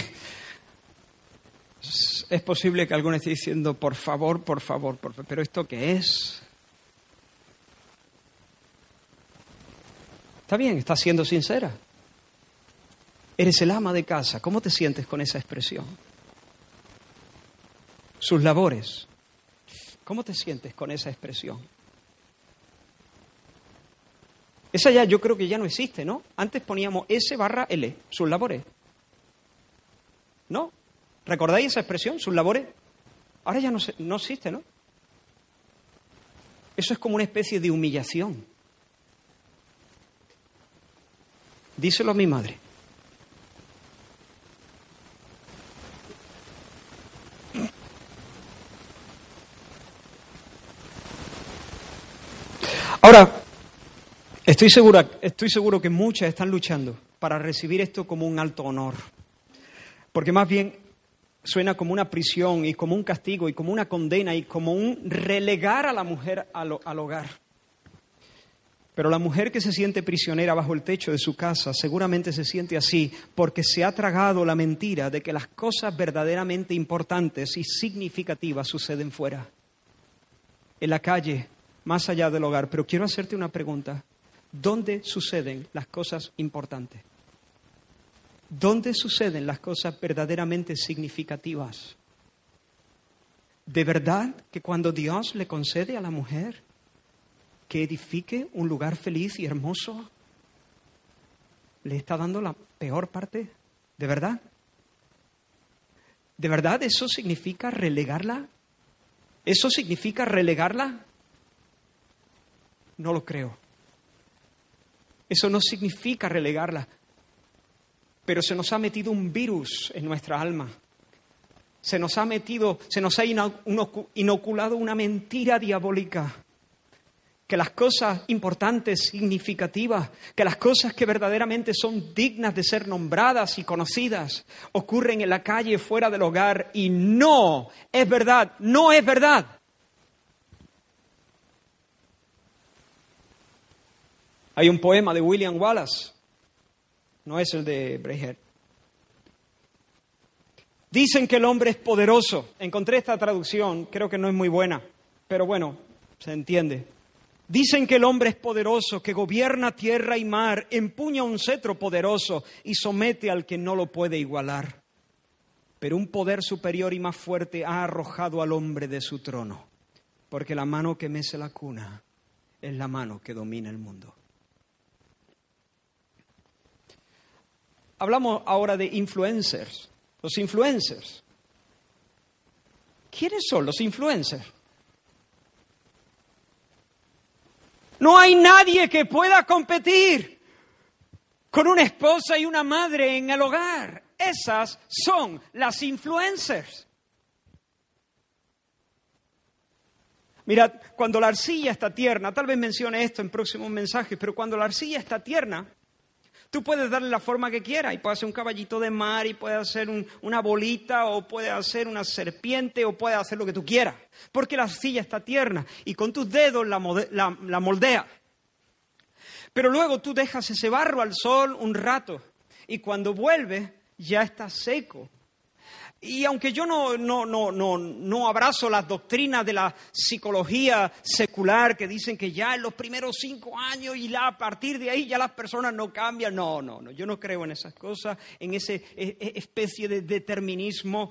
[2.29, 5.93] Es posible que alguno esté diciendo, por favor, por favor, por favor, pero ¿esto qué
[5.93, 6.43] es?
[10.43, 11.73] Está bien, está siendo sincera.
[13.41, 14.39] Eres el ama de casa.
[14.41, 15.87] ¿Cómo te sientes con esa expresión?
[18.19, 19.09] Sus labores.
[20.05, 21.59] ¿Cómo te sientes con esa expresión?
[24.71, 26.23] Esa ya yo creo que ya no existe, ¿no?
[26.37, 28.63] Antes poníamos S barra L, sus labores.
[30.51, 30.71] ¿No?
[31.25, 32.67] ¿Recordáis esa expresión, sus labores?
[33.45, 34.63] Ahora ya no, no existe, ¿no?
[36.77, 38.45] Eso es como una especie de humillación.
[41.79, 42.59] Díselo a mi madre.
[53.03, 53.33] Ahora,
[54.45, 58.95] estoy, segura, estoy seguro que muchas están luchando para recibir esto como un alto honor,
[60.13, 60.75] porque más bien
[61.43, 65.09] suena como una prisión y como un castigo y como una condena y como un
[65.09, 67.27] relegar a la mujer al, al hogar.
[68.95, 72.45] Pero la mujer que se siente prisionera bajo el techo de su casa seguramente se
[72.45, 77.65] siente así porque se ha tragado la mentira de que las cosas verdaderamente importantes y
[77.65, 79.49] significativas suceden fuera,
[80.79, 81.49] en la calle,
[81.85, 82.69] más allá del hogar.
[82.69, 84.05] Pero quiero hacerte una pregunta.
[84.53, 87.01] ¿Dónde suceden las cosas importantes?
[88.49, 91.97] ¿Dónde suceden las cosas verdaderamente significativas?
[93.65, 96.63] ¿De verdad que cuando Dios le concede a la mujer
[97.69, 100.11] que edifique un lugar feliz y hermoso,
[101.85, 103.49] le está dando la peor parte?
[103.97, 104.41] ¿De verdad?
[106.37, 108.49] ¿De verdad eso significa relegarla?
[109.45, 111.05] ¿Eso significa relegarla?
[113.01, 113.57] No lo creo.
[115.27, 116.87] Eso no significa relegarla,
[118.27, 120.69] pero se nos ha metido un virus en nuestra alma.
[121.81, 126.45] Se nos ha metido, se nos ha inoculado una mentira diabólica.
[127.47, 133.59] Que las cosas importantes, significativas, que las cosas que verdaderamente son dignas de ser nombradas
[133.59, 139.03] y conocidas, ocurren en la calle, fuera del hogar, y no es verdad, no es
[139.03, 139.60] verdad.
[144.61, 146.11] Hay un poema de William Wallace,
[147.25, 148.37] no es el de Breher.
[150.91, 152.51] Dicen que el hombre es poderoso.
[152.59, 154.83] Encontré esta traducción, creo que no es muy buena,
[155.27, 155.79] pero bueno,
[156.19, 156.85] se entiende.
[157.49, 162.45] Dicen que el hombre es poderoso, que gobierna tierra y mar, empuña un cetro poderoso
[162.63, 164.83] y somete al que no lo puede igualar.
[165.79, 169.65] Pero un poder superior y más fuerte ha arrojado al hombre de su trono,
[170.29, 172.03] porque la mano que mece la cuna
[172.61, 174.17] es la mano que domina el mundo.
[178.01, 179.89] Hablamos ahora de influencers,
[180.23, 181.23] los influencers.
[183.11, 184.45] ¿Quiénes son los influencers?
[188.01, 190.41] No hay nadie que pueda competir
[191.51, 194.03] con una esposa y una madre en el hogar.
[194.17, 196.87] Esas son las influencers.
[200.47, 204.57] Mirad, cuando la arcilla está tierna, tal vez mencione esto en próximos mensajes, pero cuando
[204.57, 205.67] la arcilla está tierna,
[206.51, 209.35] tú puedes darle la forma que quieras y puedes hacer un caballito de mar y
[209.35, 209.89] puedes hacer
[210.21, 213.95] una bolita o puedes hacer una serpiente o puedes hacer lo que tú quieras,
[214.33, 218.07] porque la arcilla está tierna y con tus dedos la, la moldea.
[219.53, 222.21] Pero luego tú dejas ese barro al sol un rato
[222.67, 225.09] y cuando vuelve ya está seco
[226.03, 231.87] y aunque yo no, no, no, no, abrazo las doctrinas de la psicología secular que
[231.87, 235.33] dicen que ya en los primeros cinco años y a partir de ahí ya las
[235.33, 238.83] personas no cambian, no, no, no, yo no creo en esas cosas, en esa e,
[238.97, 241.11] e, especie de determinismo,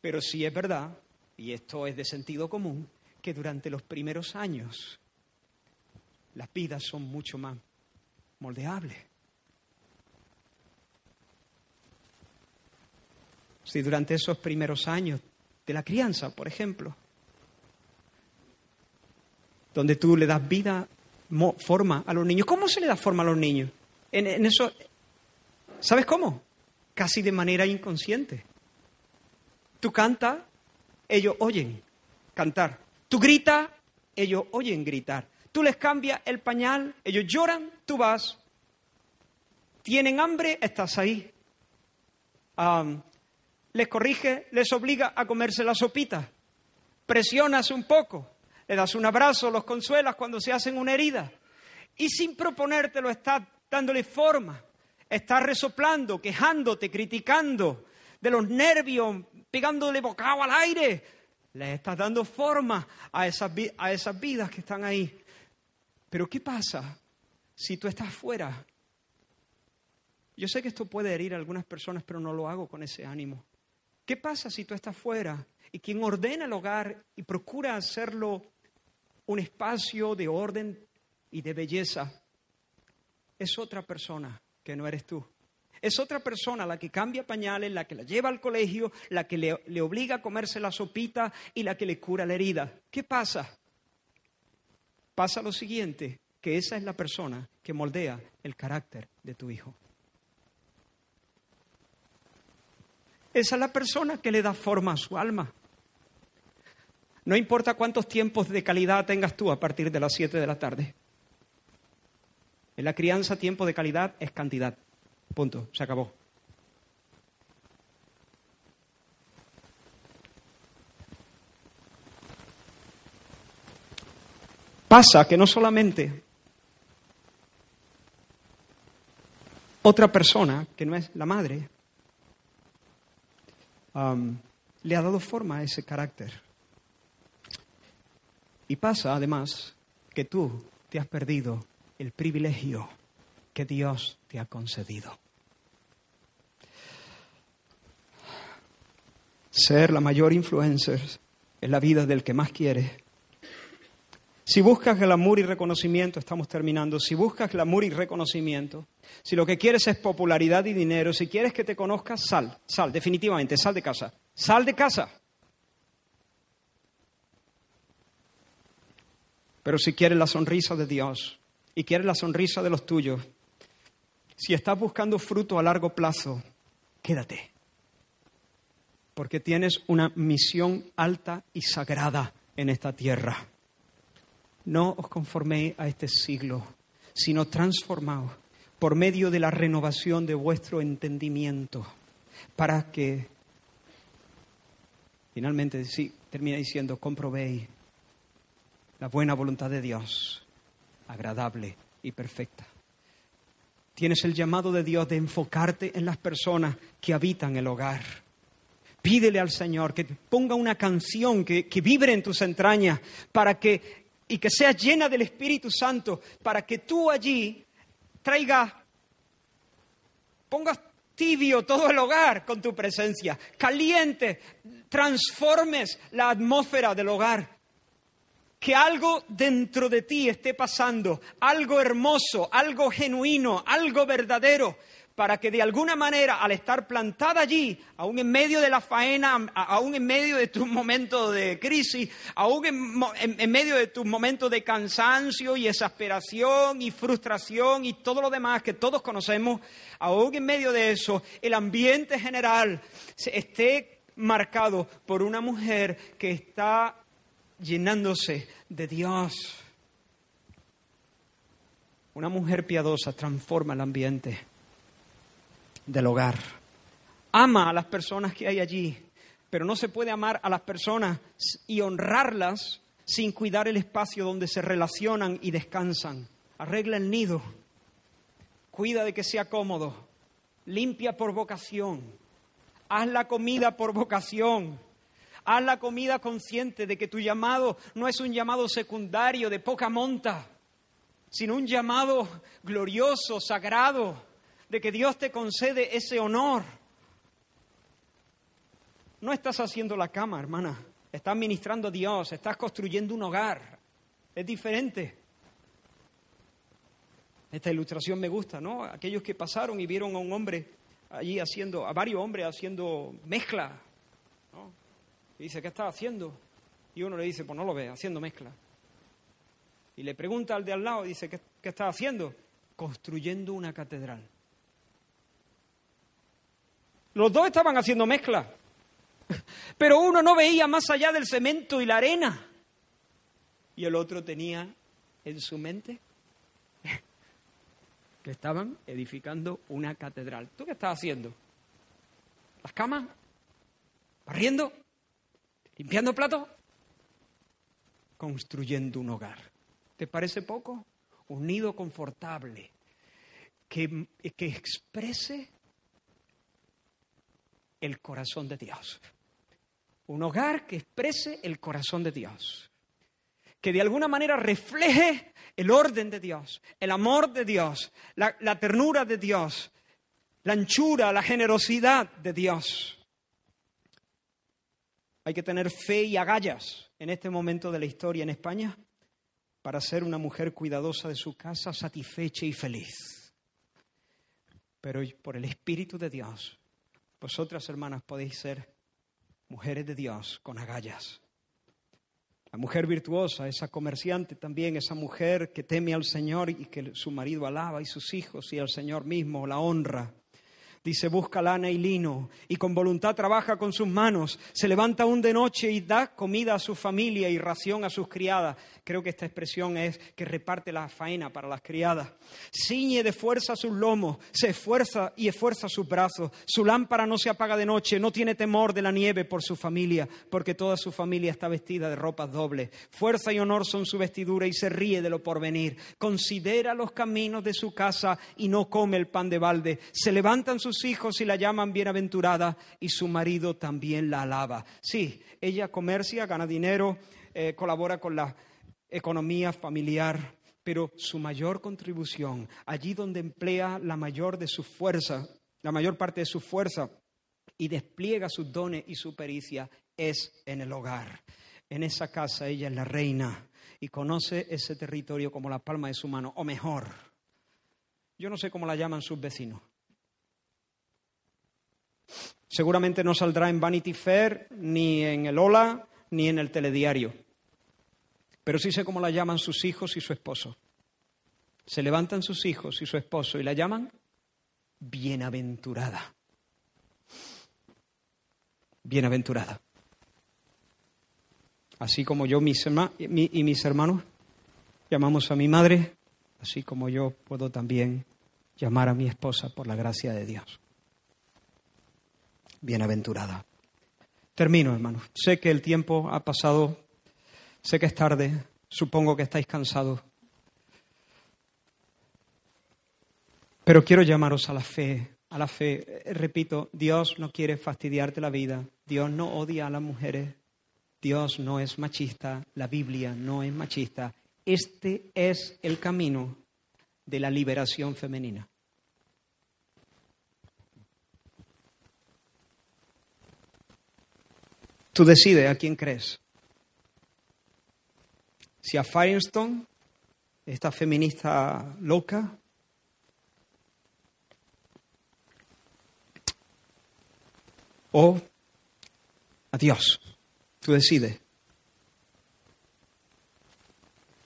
[0.00, 0.96] pero sí es verdad,
[1.36, 2.88] y esto es de sentido común,
[3.20, 5.00] que durante los primeros años
[6.34, 7.58] las vidas son mucho más
[8.38, 9.07] moldeables.
[13.68, 15.20] Si durante esos primeros años
[15.66, 16.96] de la crianza, por ejemplo,
[19.74, 20.88] donde tú le das vida,
[21.58, 22.46] forma a los niños.
[22.46, 23.70] ¿Cómo se le da forma a los niños?
[24.10, 24.72] En, eso,
[25.80, 26.40] ¿sabes cómo?
[26.94, 28.44] Casi de manera inconsciente.
[29.78, 30.38] Tú cantas,
[31.06, 31.82] ellos oyen
[32.32, 32.78] cantar.
[33.08, 33.68] Tú gritas,
[34.16, 35.28] ellos oyen gritar.
[35.52, 38.38] Tú les cambias el pañal, ellos lloran, tú vas.
[39.82, 41.30] Tienen hambre, estás ahí
[43.78, 46.28] les corrige, les obliga a comerse la sopita.
[47.06, 51.30] Presionas un poco, le das un abrazo, los consuelas cuando se hacen una herida.
[51.96, 54.60] Y sin proponértelo estás dándole forma,
[55.08, 57.84] estás resoplando, quejándote, criticando
[58.20, 61.04] de los nervios, pegándole bocado al aire.
[61.52, 65.24] Le estás dando forma a esas, a esas vidas que están ahí.
[66.10, 66.98] Pero ¿qué pasa
[67.54, 68.66] si tú estás fuera?
[70.36, 73.06] Yo sé que esto puede herir a algunas personas, pero no lo hago con ese
[73.06, 73.44] ánimo.
[74.08, 78.42] ¿Qué pasa si tú estás fuera y quien ordena el hogar y procura hacerlo
[79.26, 80.82] un espacio de orden
[81.30, 82.10] y de belleza
[83.38, 85.22] es otra persona que no eres tú?
[85.82, 89.36] Es otra persona la que cambia pañales, la que la lleva al colegio, la que
[89.36, 92.80] le, le, obliga a comerse la sopita y la que le cura la herida.
[92.90, 93.58] ¿Qué pasa?
[95.14, 99.74] Pasa lo siguiente, que esa es la persona que moldea el carácter de tu hijo.
[103.32, 105.52] Esa es la persona que le da forma a su alma.
[107.24, 110.58] No importa cuántos tiempos de calidad tengas tú a partir de las 7 de la
[110.58, 110.94] tarde.
[112.76, 114.76] En la crianza tiempo de calidad es cantidad.
[115.34, 115.68] Punto.
[115.72, 116.12] Se acabó.
[124.88, 126.22] Pasa que no solamente
[129.82, 131.68] otra persona, que no es la madre,
[133.94, 136.40] le ha dado forma a ese carácter.
[138.68, 139.74] Y pasa además
[140.14, 141.64] que tú te has perdido
[141.98, 142.88] el privilegio
[143.52, 145.18] que Dios te ha concedido.
[149.50, 151.00] Ser la mayor influencer
[151.60, 152.90] en la vida del que más quieres
[154.48, 158.86] si buscas glamour y reconocimiento, estamos terminando, si buscas glamour y reconocimiento,
[159.22, 162.90] si lo que quieres es popularidad y dinero, si quieres que te conozcas, sal, sal,
[162.90, 165.10] definitivamente, sal de casa, sal de casa.
[169.62, 171.38] Pero si quieres la sonrisa de Dios
[171.74, 173.20] y quieres la sonrisa de los tuyos,
[174.34, 176.42] si estás buscando fruto a largo plazo,
[177.02, 177.50] quédate.
[179.12, 183.46] Porque tienes una misión alta y sagrada en esta tierra.
[184.68, 186.60] No os conforméis a este siglo,
[187.14, 188.32] sino transformaos
[188.78, 191.86] por medio de la renovación de vuestro entendimiento,
[192.54, 193.26] para que,
[195.32, 197.66] finalmente, sí, termina diciendo, comprobéis
[199.00, 200.44] la buena voluntad de Dios,
[201.08, 202.66] agradable y perfecta.
[203.94, 208.02] Tienes el llamado de Dios de enfocarte en las personas que habitan el hogar.
[209.00, 213.00] Pídele al Señor que ponga una canción que, que vibre en tus entrañas
[213.32, 217.64] para que y que sea llena del Espíritu Santo para que tú allí
[218.22, 218.72] traigas,
[220.48, 220.78] pongas
[221.14, 224.40] tibio todo el hogar con tu presencia, caliente,
[224.88, 227.58] transformes la atmósfera del hogar.
[228.60, 234.78] que algo dentro de ti esté pasando, algo hermoso, algo genuino, algo verdadero,
[235.18, 239.50] para que de alguna manera, al estar plantada allí, aún en medio de la faena,
[239.52, 244.62] aún en medio de tus momentos de crisis, aún en, medio de tus momentos de
[244.62, 249.60] cansancio y exasperación y frustración y todo lo demás que todos conocemos,
[249.98, 252.80] aún en medio de eso, el ambiente general
[253.16, 256.94] esté marcado por una mujer que está
[257.60, 259.56] llenándose de Dios.
[262.14, 264.47] Una mujer piadosa transforma el ambiente
[265.88, 266.36] del hogar.
[267.32, 268.96] Ama a las personas que hay allí,
[269.50, 271.18] pero no se puede amar a las personas
[271.66, 276.28] y honrarlas sin cuidar el espacio donde se relacionan y descansan.
[276.58, 277.42] Arregla el nido,
[278.70, 279.94] cuida de que sea cómodo,
[280.66, 282.02] limpia por vocación,
[282.88, 284.78] haz la comida por vocación,
[285.44, 289.88] haz la comida consciente de que tu llamado no es un llamado secundario de poca
[289.88, 290.46] monta,
[291.30, 292.28] sino un llamado
[292.62, 294.27] glorioso, sagrado,
[294.68, 296.62] de que Dios te concede ese honor.
[299.20, 300.78] No estás haciendo la cama, hermana.
[301.10, 303.78] Estás ministrando a Dios, estás construyendo un hogar.
[304.34, 305.16] Es diferente.
[307.50, 308.84] Esta ilustración me gusta, ¿no?
[308.84, 310.70] Aquellos que pasaron y vieron a un hombre
[311.10, 313.80] allí haciendo, a varios hombres haciendo mezcla.
[314.52, 314.70] ¿no?
[315.38, 316.38] Y dice, ¿qué estás haciendo?
[316.94, 318.52] Y uno le dice, pues no lo ve, haciendo mezcla.
[319.96, 322.34] Y le pregunta al de al lado, dice, ¿qué, qué estás haciendo?
[322.76, 324.28] Construyendo una catedral.
[327.18, 328.48] Los dos estaban haciendo mezcla.
[329.76, 332.46] Pero uno no veía más allá del cemento y la arena.
[333.74, 334.72] Y el otro tenía
[335.24, 335.98] en su mente
[338.22, 340.48] que estaban edificando una catedral.
[340.56, 341.34] ¿Tú qué estás haciendo?
[342.62, 343.08] ¿Las camas?
[344.24, 344.72] ¿Barriendo?
[345.76, 346.46] ¿Limpiando platos?
[348.16, 349.40] Construyendo un hogar.
[349.96, 350.86] ¿Te parece poco?
[351.26, 352.70] Un nido confortable
[353.68, 354.06] que,
[354.36, 355.57] que exprese
[357.80, 359.00] el corazón de Dios.
[360.06, 362.70] Un hogar que exprese el corazón de Dios.
[363.60, 369.04] Que de alguna manera refleje el orden de Dios, el amor de Dios, la, ternura
[369.04, 369.72] de Dios,
[370.44, 372.98] la anchura, la generosidad de Dios.
[375.24, 378.78] Hay que tener fe y agallas en este momento de la historia en España
[379.60, 383.34] para ser una mujer cuidadosa de su casa, satisfecha y feliz.
[384.80, 386.57] Pero por el Espíritu de Dios
[387.20, 388.74] vosotras, hermanas, podéis ser
[389.48, 391.20] mujeres de Dios con agallas.
[392.50, 397.10] La mujer virtuosa, esa comerciante también, esa mujer que teme al Señor y que su
[397.10, 400.14] marido alaba y sus hijos y al Señor mismo la honra.
[400.88, 404.38] Dice, busca lana y lino y con voluntad trabaja con sus manos.
[404.54, 408.08] Se levanta aún de noche y da comida a su familia y ración a sus
[408.08, 408.56] criadas.
[408.84, 412.10] Creo que esta expresión es que reparte la faena para las criadas.
[412.50, 416.30] Ciñe de fuerza sus lomos, se esfuerza y esfuerza sus brazos.
[416.46, 419.56] Su lámpara no se apaga de noche, no tiene temor de la nieve por su
[419.56, 422.70] familia, porque toda su familia está vestida de ropas dobles.
[422.90, 425.76] Fuerza y honor son su vestidura y se ríe de lo porvenir.
[425.98, 429.80] Considera los caminos de su casa y no come el pan de balde.
[429.92, 434.64] Se levantan sus hijos y la llaman bienaventurada y su marido también la alaba.
[434.80, 436.98] Sí, ella comercia, gana dinero,
[437.34, 438.34] eh, colabora con la
[438.88, 445.28] economía familiar, pero su mayor contribución, allí donde emplea la mayor de su fuerza,
[445.62, 446.90] la mayor parte de su fuerza
[447.56, 451.22] y despliega sus dones y su pericia, es en el hogar.
[451.68, 453.48] En esa casa ella es la reina
[453.80, 456.88] y conoce ese territorio como la palma de su mano, o mejor,
[458.18, 459.67] yo no sé cómo la llaman sus vecinos.
[462.48, 467.12] Seguramente no saldrá en Vanity Fair, ni en el Ola, ni en el telediario
[468.48, 470.56] pero sí sé cómo la llaman sus hijos y su esposo.
[471.66, 473.92] Se levantan sus hijos y su esposo y la llaman
[474.78, 476.14] bienaventurada.
[478.84, 479.60] Bienaventurada.
[481.78, 482.66] Así como yo mis
[482.98, 484.02] y mis hermanos
[484.90, 485.96] llamamos a mi madre,
[486.40, 488.06] así como yo puedo también
[488.56, 490.58] llamar a mi esposa por la gracia de Dios.
[492.60, 493.44] Bienaventurada.
[494.34, 495.02] Termino, hermanos.
[495.14, 496.76] Sé que el tiempo ha pasado
[497.62, 498.32] Sé que es tarde,
[498.68, 500.00] supongo que estáis cansados.
[503.64, 506.02] Pero quiero llamaros a la fe, a la fe.
[506.06, 510.34] Repito, Dios no quiere fastidiarte la vida, Dios no odia a las mujeres,
[511.02, 514.14] Dios no es machista, la Biblia no es machista.
[514.46, 516.36] Este es el camino
[517.04, 518.48] de la liberación femenina.
[524.92, 526.20] Tú decides a quién crees.
[528.60, 529.64] si a Firestone,
[530.44, 532.38] esta feminista loca,
[537.92, 538.20] o
[539.50, 540.00] a Dios.
[540.60, 541.18] Tú decides.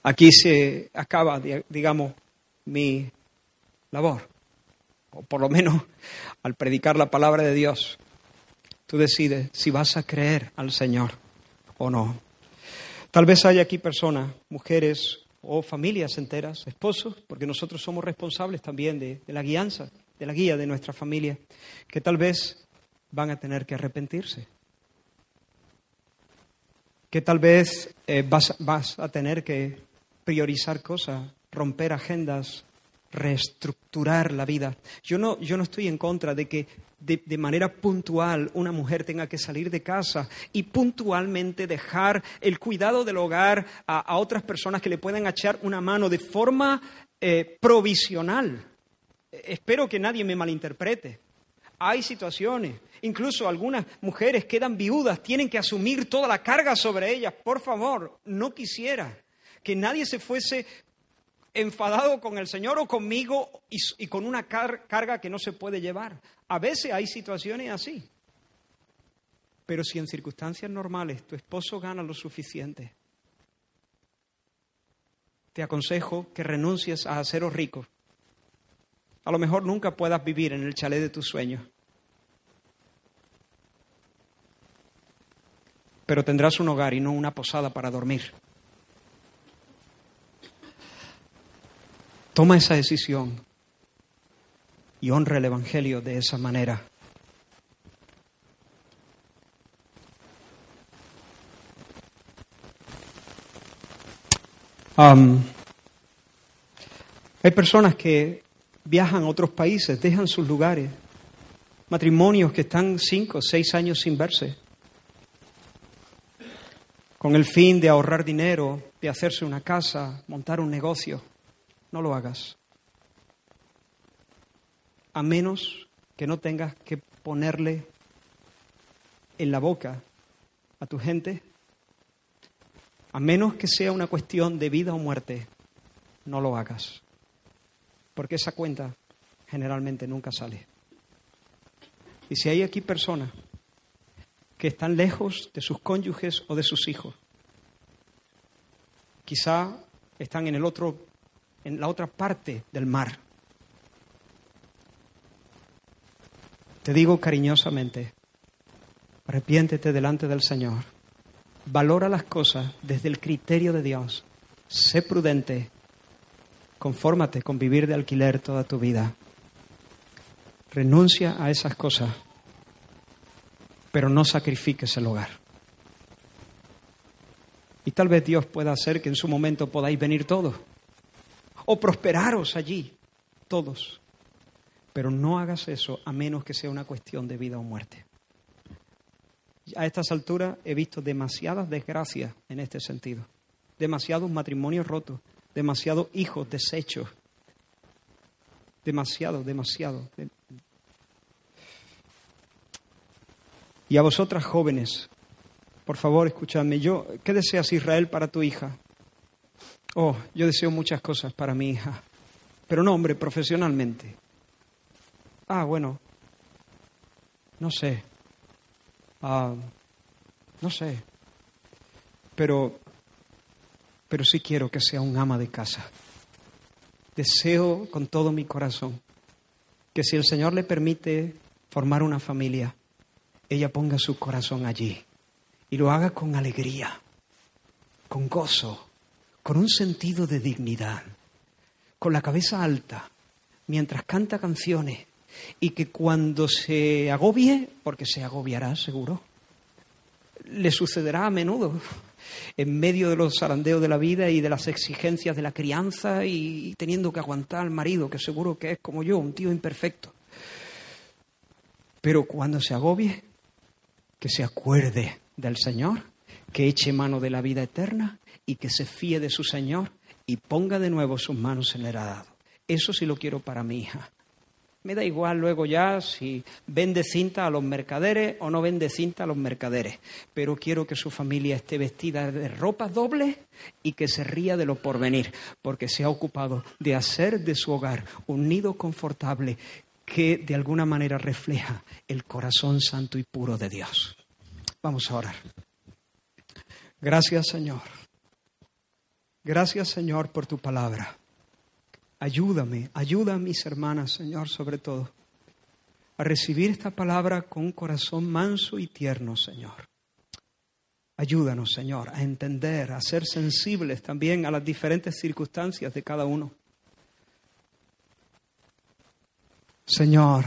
[0.03, 2.13] Aquí se acaba, digamos,
[2.65, 3.11] mi
[3.93, 4.29] labor,
[5.13, 5.83] o por lo menos
[6.43, 7.99] al predicar la palabra de Dios.
[8.93, 11.13] Tú decides si vas a creer al Señor
[11.79, 12.15] o no.
[13.11, 18.99] Tal vez haya aquí personas, mujeres o familias enteras, esposos, porque nosotros somos responsables también
[18.99, 21.39] de, la guianza, de la guía de nuestra familia,
[21.89, 22.69] que tal vez
[23.11, 24.47] van a tener que arrepentirse.
[27.09, 29.79] Que tal vez eh, vas, vas a tener que
[30.23, 32.67] priorizar cosas, romper agendas,
[33.13, 34.77] reestructurar la vida.
[35.03, 36.67] Yo no, yo no estoy en contra de que
[37.05, 43.05] de, manera puntual una mujer tenga que salir de casa y puntualmente dejar el cuidado
[43.05, 46.81] del hogar a, otras personas que le puedan echar una mano de forma
[47.21, 48.65] eh, provisional.
[49.31, 51.21] Espero que nadie me malinterprete.
[51.79, 57.35] Hay situaciones, incluso algunas mujeres quedan viudas, tienen que asumir toda la carga sobre ellas.
[57.43, 59.19] Por favor, no quisiera
[59.65, 60.67] que nadie se fuese
[61.55, 66.21] enfadado con el Señor o conmigo y, con una carga que no se puede llevar.
[66.49, 68.09] A veces hay situaciones así.
[69.67, 72.93] Pero si en circunstancias normales tu esposo gana lo suficiente,
[75.53, 77.87] te aconsejo que renuncies a haceros rico.
[79.25, 81.63] A lo mejor nunca puedas vivir en el chalet de tus sueños.
[86.07, 88.33] Pero tendrás un hogar y no una posada para dormir.
[92.35, 93.45] Toma esa decisión
[95.03, 96.83] y honra el Evangelio de esa manera.
[107.43, 108.43] hay personas que
[108.85, 110.91] viajan a otros países, dejan sus lugares,
[111.89, 114.57] matrimonios que están cinco, o seis años sin verse,
[117.19, 121.21] con el fin de ahorrar dinero, de hacerse una casa, montar un negocio
[121.93, 122.57] no lo hagas.
[125.13, 125.87] A menos
[126.17, 127.87] que no tengas que ponerle
[129.39, 130.03] en la boca
[130.81, 131.43] a tu gente,
[133.13, 135.47] a menos que sea una cuestión de vida o muerte,
[136.25, 137.03] no lo hagas.
[138.15, 138.97] Porque esa cuenta
[139.47, 140.67] generalmente nunca sale.
[142.31, 143.31] Y si hay aquí personas
[144.57, 147.15] que están lejos de sus cónyuges o de sus hijos,
[149.25, 149.77] quizá
[150.19, 151.12] están en el otro
[151.65, 153.19] en la otra parte del mar.
[156.83, 158.13] Te digo cariñosamente,
[159.27, 160.83] arrepiéntete delante del Señor,
[161.67, 164.25] valora las cosas desde el criterio de Dios,
[164.67, 165.71] sé prudente,
[166.79, 169.15] confórmate con vivir de alquiler toda tu vida,
[170.73, 172.11] renuncia a esas cosas,
[173.93, 175.29] pero no sacrifiques el hogar.
[177.85, 180.55] Y tal vez Dios pueda hacer que en su momento podáis venir todos
[181.67, 182.93] o prosperaros allí,
[183.49, 184.01] todos.
[184.93, 188.05] Pero no hagas eso a menos que sea una cuestión de vida o muerte.
[189.77, 193.25] A estas alturas he visto demasiadas desgracias en este sentido,
[193.79, 195.21] demasiados matrimonios rotos,
[195.55, 197.09] demasiados hijos deshechos,
[198.85, 200.09] demasiado, demasiado.
[203.89, 205.09] Y a vosotras jóvenes,
[205.85, 206.81] por favor, escuchadme.
[206.81, 208.79] Yo, ¿qué deseas Israel para tu hija?
[209.95, 212.03] Oh, yo deseo muchas cosas para mi hija,
[212.67, 214.17] pero no, hombre, profesionalmente.
[215.49, 216.01] Ah, bueno,
[217.59, 218.03] no sé.
[219.21, 219.55] Ah,
[220.63, 221.03] no sé.
[222.35, 222.79] Pero,
[224.09, 225.85] pero sí quiero que sea un ama de casa.
[227.15, 228.99] Deseo con todo mi corazón
[229.93, 231.37] que si el Señor le permite
[231.69, 232.75] formar una familia,
[233.51, 235.05] ella ponga su corazón allí
[235.69, 236.99] y lo haga con alegría,
[238.09, 238.89] con gozo
[239.43, 241.03] con un sentido de dignidad,
[241.99, 243.11] con la cabeza alta,
[243.67, 245.07] mientras canta canciones,
[245.61, 249.23] y que cuando se agobie, porque se agobiará seguro,
[250.45, 251.81] le sucederá a menudo,
[252.57, 256.25] en medio de los zarandeos de la vida y de las exigencias de la crianza
[256.25, 260.13] y teniendo que aguantar al marido, que seguro que es como yo, un tío imperfecto.
[262.01, 263.23] Pero cuando se agobie,
[264.19, 266.03] que se acuerde del Señor,
[266.53, 269.91] que eche mano de la vida eterna y que se fíe de su Señor
[270.27, 272.27] y ponga de nuevo sus manos en el arado.
[272.69, 274.11] Eso sí lo quiero para mi hija.
[274.85, 279.23] Me da igual luego ya si vende cinta a los mercaderes o no vende cinta
[279.23, 280.01] a los mercaderes,
[280.35, 283.45] pero quiero que su familia esté vestida de ropa doble
[283.85, 285.33] y que se ría de lo porvenir,
[285.63, 289.57] porque se ha ocupado de hacer de su hogar un nido confortable
[290.05, 294.17] que de alguna manera refleja el corazón santo y puro de Dios.
[294.83, 295.37] Vamos a orar.
[297.01, 297.83] Gracias Señor.
[299.45, 301.17] Gracias Señor por tu palabra.
[302.21, 305.11] Ayúdame, ayuda a mis hermanas, Señor, sobre todo,
[306.17, 309.89] a recibir esta palabra con un corazón manso y tierno, Señor.
[311.17, 316.53] Ayúdanos, Señor, a entender, a ser sensibles también a las diferentes circunstancias de cada uno.
[319.85, 320.45] Señor,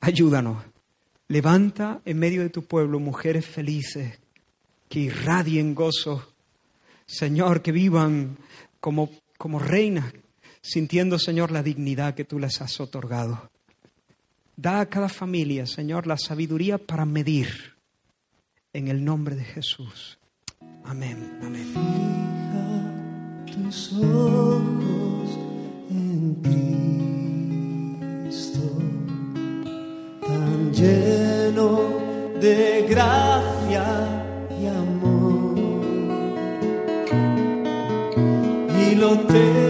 [0.00, 0.64] ayúdanos.
[1.28, 4.18] Levanta en medio de tu pueblo mujeres felices
[4.88, 6.32] que irradien gozo.
[7.08, 8.36] Señor, que vivan
[8.80, 10.12] como, como reinas
[10.60, 13.50] sintiendo, Señor, la dignidad que tú les has otorgado.
[14.56, 17.48] Da a cada familia, Señor, la sabiduría para medir
[18.74, 20.18] en el nombre de Jesús.
[20.84, 21.38] Amén.
[21.42, 21.64] Amén.
[21.72, 22.92] Fija
[23.52, 25.30] tus ojos
[25.90, 26.34] en
[28.26, 28.60] Cristo,
[30.26, 33.86] tan lleno de gracia
[34.60, 34.97] y amor.
[38.98, 39.67] Y lo te